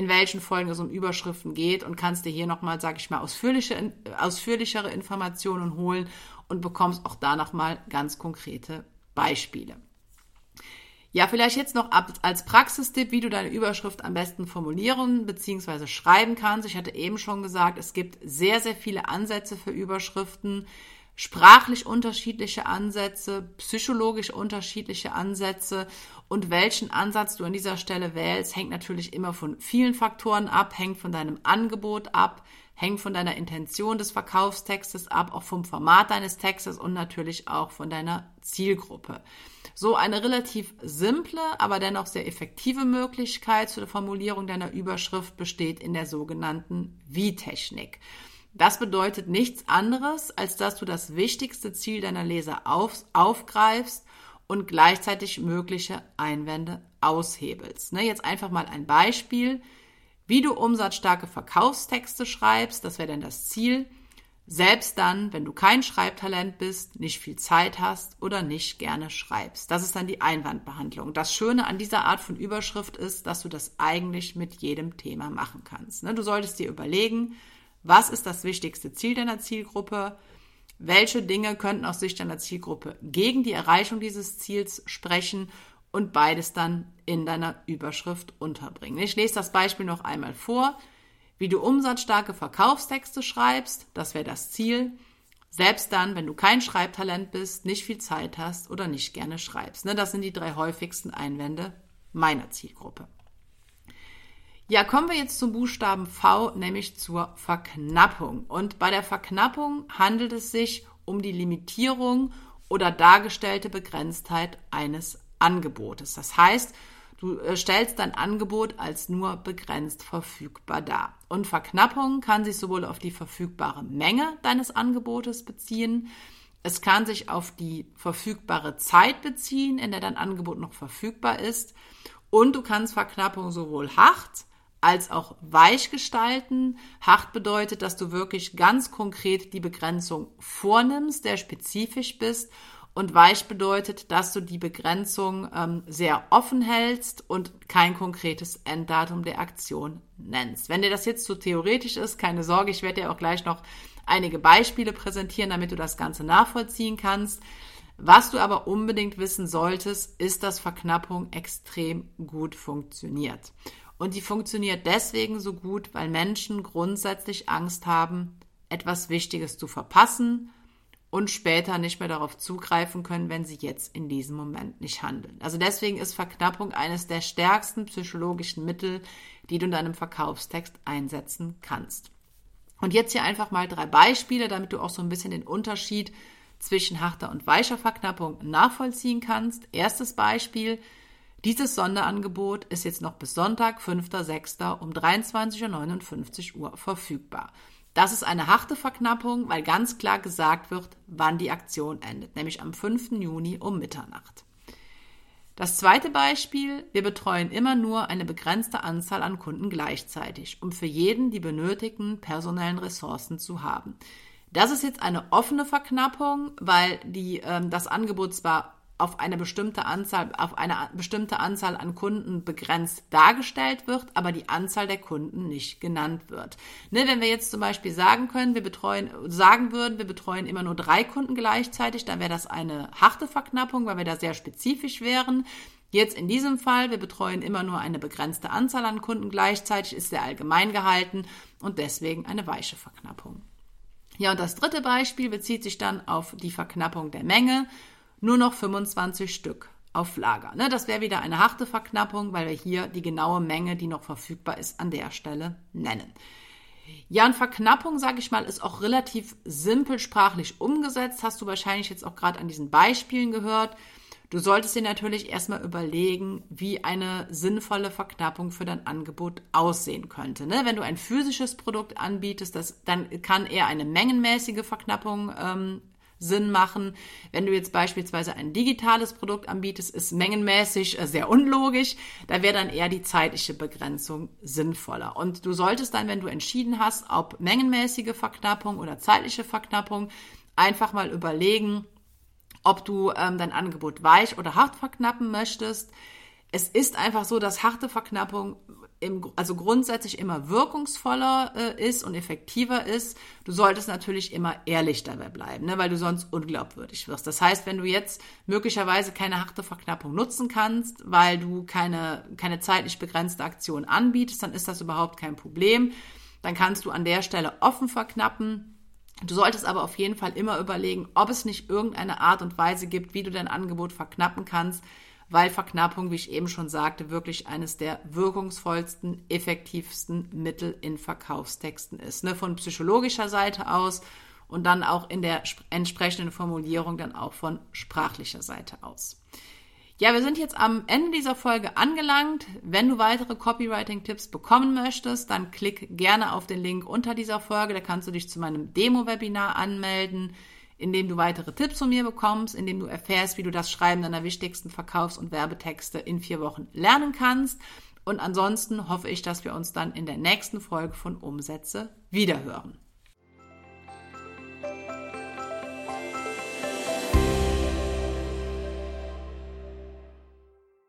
in 0.00 0.08
welchen 0.08 0.40
Folgen 0.40 0.70
es 0.70 0.80
um 0.80 0.88
Überschriften 0.88 1.52
geht 1.52 1.84
und 1.84 1.94
kannst 1.94 2.24
dir 2.24 2.30
hier 2.30 2.46
nochmal, 2.46 2.80
sage 2.80 2.96
ich 2.96 3.10
mal, 3.10 3.18
ausführliche, 3.18 3.92
ausführlichere 4.18 4.90
Informationen 4.90 5.76
holen 5.76 6.08
und 6.48 6.62
bekommst 6.62 7.04
auch 7.04 7.16
da 7.16 7.36
nochmal 7.36 7.76
ganz 7.90 8.16
konkrete 8.16 8.86
Beispiele. 9.14 9.76
Ja, 11.12 11.28
vielleicht 11.28 11.58
jetzt 11.58 11.74
noch 11.74 11.90
als 12.22 12.46
Praxistipp, 12.46 13.10
wie 13.10 13.20
du 13.20 13.28
deine 13.28 13.50
Überschrift 13.50 14.02
am 14.02 14.14
besten 14.14 14.46
formulieren 14.46 15.26
bzw. 15.26 15.86
schreiben 15.86 16.34
kannst. 16.34 16.66
Ich 16.66 16.78
hatte 16.78 16.94
eben 16.94 17.18
schon 17.18 17.42
gesagt, 17.42 17.76
es 17.76 17.92
gibt 17.92 18.16
sehr, 18.24 18.58
sehr 18.60 18.74
viele 18.74 19.06
Ansätze 19.06 19.54
für 19.54 19.70
Überschriften 19.70 20.66
sprachlich 21.16 21.86
unterschiedliche 21.86 22.66
Ansätze, 22.66 23.50
psychologisch 23.58 24.30
unterschiedliche 24.30 25.12
Ansätze 25.12 25.86
und 26.28 26.50
welchen 26.50 26.90
Ansatz 26.90 27.36
du 27.36 27.44
an 27.44 27.52
dieser 27.52 27.76
Stelle 27.76 28.14
wählst, 28.14 28.56
hängt 28.56 28.70
natürlich 28.70 29.12
immer 29.12 29.32
von 29.32 29.58
vielen 29.60 29.94
Faktoren 29.94 30.48
ab, 30.48 30.78
hängt 30.78 30.98
von 30.98 31.12
deinem 31.12 31.40
Angebot 31.42 32.14
ab, 32.14 32.46
hängt 32.74 33.00
von 33.00 33.12
deiner 33.12 33.36
Intention 33.36 33.98
des 33.98 34.10
Verkaufstextes 34.12 35.08
ab, 35.08 35.34
auch 35.34 35.42
vom 35.42 35.64
Format 35.64 36.10
deines 36.10 36.38
Textes 36.38 36.78
und 36.78 36.94
natürlich 36.94 37.46
auch 37.46 37.70
von 37.70 37.90
deiner 37.90 38.32
Zielgruppe. 38.40 39.20
So 39.74 39.96
eine 39.96 40.22
relativ 40.22 40.74
simple, 40.80 41.40
aber 41.58 41.78
dennoch 41.78 42.06
sehr 42.06 42.26
effektive 42.26 42.86
Möglichkeit 42.86 43.68
zur 43.68 43.86
Formulierung 43.86 44.46
deiner 44.46 44.72
Überschrift 44.72 45.36
besteht 45.36 45.80
in 45.80 45.92
der 45.92 46.06
sogenannten 46.06 46.98
Wie-Technik. 47.06 48.00
Das 48.52 48.78
bedeutet 48.78 49.28
nichts 49.28 49.68
anderes, 49.68 50.30
als 50.36 50.56
dass 50.56 50.76
du 50.76 50.84
das 50.84 51.14
wichtigste 51.14 51.72
Ziel 51.72 52.00
deiner 52.00 52.24
Leser 52.24 52.62
auf, 52.66 53.04
aufgreifst 53.12 54.04
und 54.46 54.66
gleichzeitig 54.66 55.38
mögliche 55.38 56.02
Einwände 56.16 56.82
aushebelst. 57.00 57.92
Ne, 57.92 58.02
jetzt 58.02 58.24
einfach 58.24 58.50
mal 58.50 58.66
ein 58.66 58.86
Beispiel, 58.86 59.62
wie 60.26 60.42
du 60.42 60.52
umsatzstarke 60.52 61.26
Verkaufstexte 61.26 62.26
schreibst, 62.26 62.84
das 62.84 62.98
wäre 62.98 63.08
dann 63.08 63.20
das 63.20 63.48
Ziel. 63.48 63.86
Selbst 64.46 64.98
dann, 64.98 65.32
wenn 65.32 65.44
du 65.44 65.52
kein 65.52 65.84
Schreibtalent 65.84 66.58
bist, 66.58 66.98
nicht 66.98 67.20
viel 67.20 67.36
Zeit 67.36 67.78
hast 67.78 68.16
oder 68.20 68.42
nicht 68.42 68.80
gerne 68.80 69.08
schreibst. 69.08 69.70
Das 69.70 69.84
ist 69.84 69.94
dann 69.94 70.08
die 70.08 70.20
Einwandbehandlung. 70.20 71.14
Das 71.14 71.32
Schöne 71.32 71.68
an 71.68 71.78
dieser 71.78 72.04
Art 72.04 72.18
von 72.18 72.34
Überschrift 72.34 72.96
ist, 72.96 73.28
dass 73.28 73.42
du 73.42 73.48
das 73.48 73.74
eigentlich 73.78 74.34
mit 74.34 74.54
jedem 74.54 74.96
Thema 74.96 75.30
machen 75.30 75.62
kannst. 75.62 76.02
Ne, 76.02 76.14
du 76.14 76.22
solltest 76.22 76.58
dir 76.58 76.68
überlegen, 76.68 77.36
was 77.82 78.10
ist 78.10 78.26
das 78.26 78.44
wichtigste 78.44 78.92
Ziel 78.92 79.14
deiner 79.14 79.38
Zielgruppe? 79.38 80.16
welche 80.80 81.22
Dinge 81.22 81.54
könnten 81.56 81.84
aus 81.84 82.00
Sicht 82.00 82.18
deiner 82.18 82.38
Zielgruppe 82.38 82.96
gegen 83.02 83.42
die 83.42 83.52
Erreichung 83.52 84.00
dieses 84.00 84.38
Ziels 84.38 84.82
sprechen 84.86 85.50
und 85.92 86.12
beides 86.12 86.52
dann 86.52 86.90
in 87.04 87.26
deiner 87.26 87.62
Überschrift 87.66 88.32
unterbringen. 88.38 88.98
Ich 88.98 89.14
lese 89.14 89.34
das 89.34 89.52
Beispiel 89.52 89.84
noch 89.84 90.02
einmal 90.02 90.34
vor. 90.34 90.78
Wie 91.36 91.48
du 91.48 91.60
umsatzstarke 91.60 92.32
Verkaufstexte 92.32 93.22
schreibst, 93.22 93.86
das 93.92 94.14
wäre 94.14 94.24
das 94.24 94.50
Ziel. 94.50 94.92
Selbst 95.50 95.92
dann, 95.92 96.14
wenn 96.14 96.26
du 96.26 96.34
kein 96.34 96.62
Schreibtalent 96.62 97.30
bist, 97.30 97.66
nicht 97.66 97.84
viel 97.84 97.98
Zeit 97.98 98.38
hast 98.38 98.70
oder 98.70 98.88
nicht 98.88 99.12
gerne 99.12 99.38
schreibst. 99.38 99.84
Ne, 99.84 99.94
das 99.94 100.12
sind 100.12 100.22
die 100.22 100.32
drei 100.32 100.54
häufigsten 100.54 101.10
Einwände 101.10 101.74
meiner 102.12 102.50
Zielgruppe. 102.50 103.06
Ja, 104.70 104.84
kommen 104.84 105.08
wir 105.08 105.16
jetzt 105.16 105.40
zum 105.40 105.52
Buchstaben 105.52 106.06
V, 106.06 106.52
nämlich 106.52 106.96
zur 106.96 107.32
Verknappung. 107.34 108.44
Und 108.46 108.78
bei 108.78 108.92
der 108.92 109.02
Verknappung 109.02 109.84
handelt 109.98 110.32
es 110.32 110.52
sich 110.52 110.86
um 111.04 111.22
die 111.22 111.32
Limitierung 111.32 112.32
oder 112.68 112.92
dargestellte 112.92 113.68
Begrenztheit 113.68 114.58
eines 114.70 115.18
Angebotes. 115.40 116.14
Das 116.14 116.36
heißt, 116.36 116.72
du 117.18 117.40
äh, 117.40 117.56
stellst 117.56 117.98
dein 117.98 118.14
Angebot 118.14 118.78
als 118.78 119.08
nur 119.08 119.38
begrenzt 119.38 120.04
verfügbar 120.04 120.82
dar. 120.82 121.18
Und 121.28 121.48
Verknappung 121.48 122.20
kann 122.20 122.44
sich 122.44 122.56
sowohl 122.56 122.84
auf 122.84 123.00
die 123.00 123.10
verfügbare 123.10 123.82
Menge 123.82 124.38
deines 124.42 124.70
Angebotes 124.70 125.44
beziehen, 125.44 126.10
es 126.62 126.80
kann 126.80 127.06
sich 127.06 127.28
auf 127.28 127.50
die 127.56 127.86
verfügbare 127.96 128.76
Zeit 128.76 129.20
beziehen, 129.22 129.80
in 129.80 129.90
der 129.90 130.00
dein 130.00 130.16
Angebot 130.16 130.60
noch 130.60 130.74
verfügbar 130.74 131.40
ist. 131.40 131.74
Und 132.28 132.54
du 132.54 132.62
kannst 132.62 132.94
Verknappung 132.94 133.50
sowohl 133.50 133.88
hart 133.96 134.44
als 134.80 135.10
auch 135.10 135.36
weich 135.40 135.90
gestalten. 135.90 136.78
Hart 137.00 137.32
bedeutet, 137.32 137.82
dass 137.82 137.96
du 137.96 138.12
wirklich 138.12 138.56
ganz 138.56 138.90
konkret 138.90 139.52
die 139.52 139.60
Begrenzung 139.60 140.28
vornimmst, 140.38 141.24
der 141.24 141.36
spezifisch 141.36 142.18
bist 142.18 142.50
und 142.92 143.14
weich 143.14 143.44
bedeutet, 143.46 144.10
dass 144.10 144.32
du 144.32 144.40
die 144.40 144.58
Begrenzung 144.58 145.48
ähm, 145.54 145.82
sehr 145.86 146.24
offen 146.30 146.60
hältst 146.60 147.24
und 147.28 147.68
kein 147.68 147.94
konkretes 147.94 148.60
Enddatum 148.64 149.22
der 149.22 149.38
Aktion 149.38 150.00
nennst. 150.16 150.68
Wenn 150.68 150.82
dir 150.82 150.90
das 150.90 151.04
jetzt 151.04 151.24
zu 151.24 151.36
theoretisch 151.36 151.96
ist, 151.96 152.18
keine 152.18 152.42
Sorge, 152.42 152.70
ich 152.70 152.82
werde 152.82 153.02
dir 153.02 153.10
auch 153.10 153.16
gleich 153.16 153.44
noch 153.44 153.62
einige 154.06 154.38
Beispiele 154.38 154.92
präsentieren, 154.92 155.50
damit 155.50 155.70
du 155.70 155.76
das 155.76 155.96
Ganze 155.96 156.24
nachvollziehen 156.24 156.96
kannst. 156.96 157.40
Was 157.96 158.30
du 158.30 158.38
aber 158.38 158.66
unbedingt 158.66 159.18
wissen 159.18 159.46
solltest, 159.46 160.20
ist, 160.20 160.42
dass 160.42 160.58
Verknappung 160.58 161.30
extrem 161.32 162.08
gut 162.26 162.54
funktioniert. 162.54 163.52
Und 164.00 164.14
die 164.14 164.22
funktioniert 164.22 164.86
deswegen 164.86 165.40
so 165.40 165.52
gut, 165.52 165.92
weil 165.92 166.08
Menschen 166.08 166.62
grundsätzlich 166.62 167.50
Angst 167.50 167.84
haben, 167.84 168.34
etwas 168.70 169.10
Wichtiges 169.10 169.58
zu 169.58 169.66
verpassen 169.66 170.48
und 171.10 171.28
später 171.28 171.76
nicht 171.76 172.00
mehr 172.00 172.08
darauf 172.08 172.38
zugreifen 172.38 173.02
können, 173.02 173.28
wenn 173.28 173.44
sie 173.44 173.58
jetzt 173.60 173.94
in 173.94 174.08
diesem 174.08 174.36
Moment 174.36 174.80
nicht 174.80 175.02
handeln. 175.02 175.36
Also 175.42 175.58
deswegen 175.58 175.98
ist 175.98 176.14
Verknappung 176.14 176.72
eines 176.72 177.08
der 177.08 177.20
stärksten 177.20 177.84
psychologischen 177.84 178.64
Mittel, 178.64 179.02
die 179.50 179.58
du 179.58 179.66
in 179.66 179.72
deinem 179.72 179.92
Verkaufstext 179.92 180.72
einsetzen 180.86 181.56
kannst. 181.60 182.10
Und 182.80 182.94
jetzt 182.94 183.12
hier 183.12 183.22
einfach 183.22 183.50
mal 183.50 183.68
drei 183.68 183.84
Beispiele, 183.84 184.48
damit 184.48 184.72
du 184.72 184.80
auch 184.80 184.88
so 184.88 185.02
ein 185.02 185.10
bisschen 185.10 185.30
den 185.30 185.42
Unterschied 185.42 186.10
zwischen 186.58 187.02
harter 187.02 187.30
und 187.30 187.46
weicher 187.46 187.76
Verknappung 187.76 188.38
nachvollziehen 188.40 189.20
kannst. 189.20 189.68
Erstes 189.72 190.14
Beispiel. 190.14 190.78
Dieses 191.44 191.74
Sonderangebot 191.74 192.66
ist 192.66 192.84
jetzt 192.84 193.00
noch 193.00 193.14
bis 193.14 193.32
Sonntag, 193.32 193.80
5.6. 193.80 194.78
um 194.78 194.90
23.59 194.90 196.54
Uhr 196.54 196.76
verfügbar. 196.76 197.50
Das 197.94 198.12
ist 198.12 198.24
eine 198.24 198.46
harte 198.46 198.76
Verknappung, 198.76 199.48
weil 199.48 199.62
ganz 199.62 199.96
klar 199.96 200.18
gesagt 200.18 200.70
wird, 200.70 200.90
wann 201.06 201.38
die 201.38 201.50
Aktion 201.50 202.02
endet, 202.02 202.36
nämlich 202.36 202.60
am 202.60 202.74
5. 202.74 203.12
Juni 203.12 203.56
um 203.58 203.78
Mitternacht. 203.78 204.44
Das 205.56 205.78
zweite 205.78 206.10
Beispiel, 206.10 206.84
wir 206.92 207.02
betreuen 207.02 207.50
immer 207.50 207.74
nur 207.74 208.08
eine 208.10 208.26
begrenzte 208.26 208.84
Anzahl 208.84 209.22
an 209.22 209.38
Kunden 209.38 209.70
gleichzeitig, 209.70 210.62
um 210.62 210.72
für 210.72 210.86
jeden 210.86 211.30
die 211.30 211.40
benötigten 211.40 212.20
personellen 212.20 212.78
Ressourcen 212.78 213.38
zu 213.38 213.62
haben. 213.62 213.96
Das 214.52 214.70
ist 214.70 214.82
jetzt 214.82 215.02
eine 215.02 215.24
offene 215.30 215.64
Verknappung, 215.64 216.52
weil 216.60 217.00
die, 217.04 217.38
ähm, 217.38 217.70
das 217.70 217.86
Angebot 217.86 218.34
zwar 218.34 218.79
auf 219.00 219.18
eine 219.18 219.36
bestimmte 219.36 219.86
Anzahl, 219.86 220.32
auf 220.36 220.58
eine 220.58 220.90
bestimmte 220.94 221.40
Anzahl 221.40 221.76
an 221.76 221.94
Kunden 221.94 222.44
begrenzt 222.44 223.04
dargestellt 223.10 223.86
wird, 223.86 224.06
aber 224.14 224.32
die 224.32 224.48
Anzahl 224.48 224.86
der 224.86 224.98
Kunden 224.98 225.48
nicht 225.48 225.80
genannt 225.80 226.22
wird. 226.28 226.56
Ne, 226.90 227.06
wenn 227.06 227.20
wir 227.20 227.28
jetzt 227.28 227.50
zum 227.50 227.60
Beispiel 227.60 227.92
sagen 227.92 228.28
können, 228.28 228.54
wir 228.54 228.62
betreuen, 228.62 229.10
sagen 229.26 229.72
würden, 229.72 229.98
wir 229.98 230.06
betreuen 230.06 230.46
immer 230.46 230.62
nur 230.62 230.74
drei 230.74 231.04
Kunden 231.04 231.34
gleichzeitig, 231.34 232.04
dann 232.04 232.20
wäre 232.20 232.30
das 232.30 232.46
eine 232.46 232.90
harte 232.92 233.26
Verknappung, 233.26 233.86
weil 233.86 233.96
wir 233.96 234.04
da 234.04 234.16
sehr 234.16 234.34
spezifisch 234.34 235.00
wären. 235.00 235.46
Jetzt 235.90 236.16
in 236.16 236.28
diesem 236.28 236.58
Fall, 236.58 236.90
wir 236.90 236.98
betreuen 236.98 237.42
immer 237.42 237.62
nur 237.62 237.78
eine 237.78 237.98
begrenzte 237.98 238.50
Anzahl 238.50 238.84
an 238.84 239.00
Kunden 239.00 239.28
gleichzeitig, 239.28 239.96
ist 239.96 240.10
sehr 240.10 240.22
allgemein 240.22 240.72
gehalten 240.72 241.24
und 241.60 241.78
deswegen 241.78 242.26
eine 242.26 242.46
weiche 242.46 242.76
Verknappung. 242.76 243.42
Ja, 244.18 244.32
und 244.32 244.38
das 244.38 244.54
dritte 244.54 244.82
Beispiel 244.82 245.30
bezieht 245.30 245.62
sich 245.62 245.78
dann 245.78 246.06
auf 246.06 246.36
die 246.36 246.50
Verknappung 246.50 247.10
der 247.10 247.24
Menge 247.24 247.66
nur 248.20 248.36
noch 248.36 248.54
25 248.54 249.34
Stück 249.34 249.68
auf 249.92 250.16
Lager. 250.16 250.54
Ne, 250.54 250.68
das 250.68 250.88
wäre 250.88 251.00
wieder 251.00 251.20
eine 251.20 251.38
harte 251.38 251.66
Verknappung, 251.66 252.32
weil 252.32 252.46
wir 252.46 252.54
hier 252.54 252.86
die 252.86 253.02
genaue 253.02 253.40
Menge, 253.40 253.76
die 253.76 253.86
noch 253.86 254.02
verfügbar 254.02 254.58
ist, 254.58 254.78
an 254.80 254.90
der 254.90 255.10
Stelle 255.10 255.56
nennen. 255.72 256.12
Ja, 257.08 257.26
und 257.26 257.34
Verknappung, 257.34 257.98
sage 257.98 258.18
ich 258.18 258.30
mal, 258.30 258.44
ist 258.44 258.62
auch 258.62 258.82
relativ 258.82 259.36
simpel 259.44 259.98
sprachlich 259.98 260.60
umgesetzt. 260.60 261.22
Hast 261.22 261.40
du 261.40 261.46
wahrscheinlich 261.46 261.90
jetzt 261.90 262.04
auch 262.04 262.14
gerade 262.14 262.38
an 262.38 262.48
diesen 262.48 262.70
Beispielen 262.70 263.32
gehört. 263.32 263.76
Du 264.30 264.38
solltest 264.38 264.76
dir 264.76 264.82
natürlich 264.82 265.28
erstmal 265.28 265.60
überlegen, 265.60 266.44
wie 266.50 266.84
eine 266.84 267.26
sinnvolle 267.30 267.90
Verknappung 267.90 268.52
für 268.52 268.64
dein 268.64 268.86
Angebot 268.86 269.42
aussehen 269.50 270.08
könnte. 270.08 270.46
Ne? 270.46 270.62
Wenn 270.64 270.76
du 270.76 270.82
ein 270.82 270.96
physisches 270.96 271.56
Produkt 271.56 271.98
anbietest, 271.98 272.54
das, 272.54 272.80
dann 272.84 273.22
kann 273.22 273.46
eher 273.46 273.66
eine 273.66 273.84
mengenmäßige 273.84 274.64
Verknappung 274.64 275.32
ähm, 275.36 275.82
Sinn 276.20 276.52
machen. 276.52 276.94
Wenn 277.32 277.46
du 277.46 277.52
jetzt 277.52 277.72
beispielsweise 277.72 278.36
ein 278.36 278.52
digitales 278.52 279.14
Produkt 279.14 279.48
anbietest, 279.48 279.92
ist 279.92 280.12
mengenmäßig 280.12 281.00
äh, 281.00 281.06
sehr 281.06 281.28
unlogisch. 281.28 281.96
Da 282.28 282.42
wäre 282.42 282.54
dann 282.54 282.68
eher 282.68 282.88
die 282.88 283.02
zeitliche 283.02 283.54
Begrenzung 283.54 284.28
sinnvoller. 284.42 285.16
Und 285.16 285.44
du 285.44 285.52
solltest 285.52 285.94
dann, 285.94 286.06
wenn 286.06 286.20
du 286.20 286.28
entschieden 286.28 286.78
hast, 286.78 287.06
ob 287.10 287.40
mengenmäßige 287.40 288.14
Verknappung 288.14 288.78
oder 288.78 288.98
zeitliche 288.98 289.42
Verknappung, 289.42 290.10
einfach 290.56 290.92
mal 290.92 291.10
überlegen, 291.10 291.86
ob 292.62 292.84
du 292.84 293.10
ähm, 293.16 293.38
dein 293.38 293.52
Angebot 293.52 294.02
weich 294.02 294.36
oder 294.36 294.54
hart 294.54 294.76
verknappen 294.76 295.30
möchtest. 295.30 295.90
Es 296.52 296.68
ist 296.68 296.98
einfach 296.98 297.24
so, 297.24 297.38
dass 297.38 297.62
harte 297.62 297.88
Verknappung 297.88 298.56
im, 299.00 299.32
also 299.34 299.54
grundsätzlich 299.54 300.18
immer 300.18 300.50
wirkungsvoller 300.50 301.54
äh, 301.56 301.88
ist 301.88 302.04
und 302.04 302.14
effektiver 302.14 302.84
ist. 302.84 303.16
Du 303.44 303.52
solltest 303.52 303.88
natürlich 303.88 304.32
immer 304.34 304.56
ehrlich 304.66 305.02
dabei 305.02 305.30
bleiben, 305.30 305.64
ne, 305.64 305.78
weil 305.78 305.88
du 305.88 305.96
sonst 305.96 306.30
unglaubwürdig 306.30 307.08
wirst. 307.08 307.26
Das 307.26 307.40
heißt, 307.40 307.64
wenn 307.64 307.78
du 307.78 307.84
jetzt 307.84 308.20
möglicherweise 308.46 309.12
keine 309.12 309.40
harte 309.40 309.62
Verknappung 309.62 310.14
nutzen 310.14 310.48
kannst, 310.48 311.02
weil 311.04 311.38
du 311.38 311.64
keine, 311.64 312.28
keine 312.36 312.60
zeitlich 312.60 312.98
begrenzte 312.98 313.42
Aktion 313.42 313.86
anbietest, 313.86 314.42
dann 314.42 314.52
ist 314.52 314.68
das 314.68 314.82
überhaupt 314.82 315.18
kein 315.18 315.34
Problem. 315.34 315.92
Dann 316.42 316.54
kannst 316.54 316.84
du 316.84 316.90
an 316.90 317.06
der 317.06 317.22
Stelle 317.22 317.54
offen 317.60 317.88
verknappen. 317.88 318.78
Du 319.24 319.34
solltest 319.34 319.64
aber 319.64 319.82
auf 319.82 319.98
jeden 319.98 320.16
Fall 320.16 320.32
immer 320.36 320.58
überlegen, 320.58 321.08
ob 321.14 321.30
es 321.30 321.46
nicht 321.46 321.70
irgendeine 321.70 322.20
Art 322.20 322.42
und 322.42 322.58
Weise 322.58 322.86
gibt, 322.86 323.14
wie 323.14 323.22
du 323.22 323.30
dein 323.30 323.48
Angebot 323.48 323.92
verknappen 323.92 324.44
kannst, 324.44 324.82
weil 325.30 325.48
Verknappung, 325.48 326.10
wie 326.10 326.16
ich 326.16 326.30
eben 326.30 326.48
schon 326.48 326.68
sagte, 326.68 327.08
wirklich 327.08 327.46
eines 327.46 327.76
der 327.76 328.00
wirkungsvollsten, 328.04 329.24
effektivsten 329.28 330.28
Mittel 330.32 330.76
in 330.80 330.98
Verkaufstexten 330.98 332.00
ist. 332.00 332.24
Ne? 332.24 332.34
Von 332.34 332.56
psychologischer 332.56 333.28
Seite 333.28 333.70
aus 333.70 334.02
und 334.48 334.64
dann 334.64 334.82
auch 334.82 335.08
in 335.08 335.22
der 335.22 335.44
entsprechenden 335.70 336.32
Formulierung 336.32 336.98
dann 336.98 337.14
auch 337.14 337.32
von 337.32 337.60
sprachlicher 337.70 338.42
Seite 338.42 338.78
aus. 338.82 339.22
Ja, 339.98 340.14
wir 340.14 340.22
sind 340.22 340.38
jetzt 340.38 340.56
am 340.56 340.84
Ende 340.86 341.10
dieser 341.10 341.34
Folge 341.34 341.76
angelangt. 341.76 342.46
Wenn 342.62 342.88
du 342.88 342.98
weitere 342.98 343.36
Copywriting-Tipps 343.36 344.28
bekommen 344.28 344.74
möchtest, 344.74 345.30
dann 345.30 345.50
klick 345.50 345.88
gerne 345.90 346.32
auf 346.32 346.46
den 346.46 346.62
Link 346.62 346.88
unter 346.88 347.14
dieser 347.14 347.38
Folge. 347.38 347.74
Da 347.74 347.80
kannst 347.80 348.08
du 348.08 348.12
dich 348.12 348.28
zu 348.28 348.40
meinem 348.40 348.72
Demo-Webinar 348.72 349.56
anmelden 349.56 350.34
indem 350.80 351.08
du 351.08 351.16
weitere 351.16 351.52
Tipps 351.52 351.78
von 351.78 351.90
mir 351.90 352.02
bekommst, 352.02 352.54
indem 352.54 352.80
du 352.80 352.86
erfährst, 352.86 353.38
wie 353.38 353.42
du 353.42 353.50
das 353.50 353.70
Schreiben 353.70 354.02
deiner 354.02 354.24
wichtigsten 354.24 354.70
Verkaufs- 354.70 355.18
und 355.18 355.30
Werbetexte 355.30 355.98
in 355.98 356.20
vier 356.20 356.40
Wochen 356.40 356.68
lernen 356.72 357.12
kannst. 357.12 357.60
Und 358.04 358.18
ansonsten 358.18 358.88
hoffe 358.88 359.08
ich, 359.08 359.22
dass 359.22 359.44
wir 359.44 359.54
uns 359.54 359.72
dann 359.72 359.92
in 359.92 360.06
der 360.06 360.16
nächsten 360.16 360.60
Folge 360.60 360.94
von 360.94 361.16
Umsätze 361.16 361.94
wiederhören. 362.10 362.78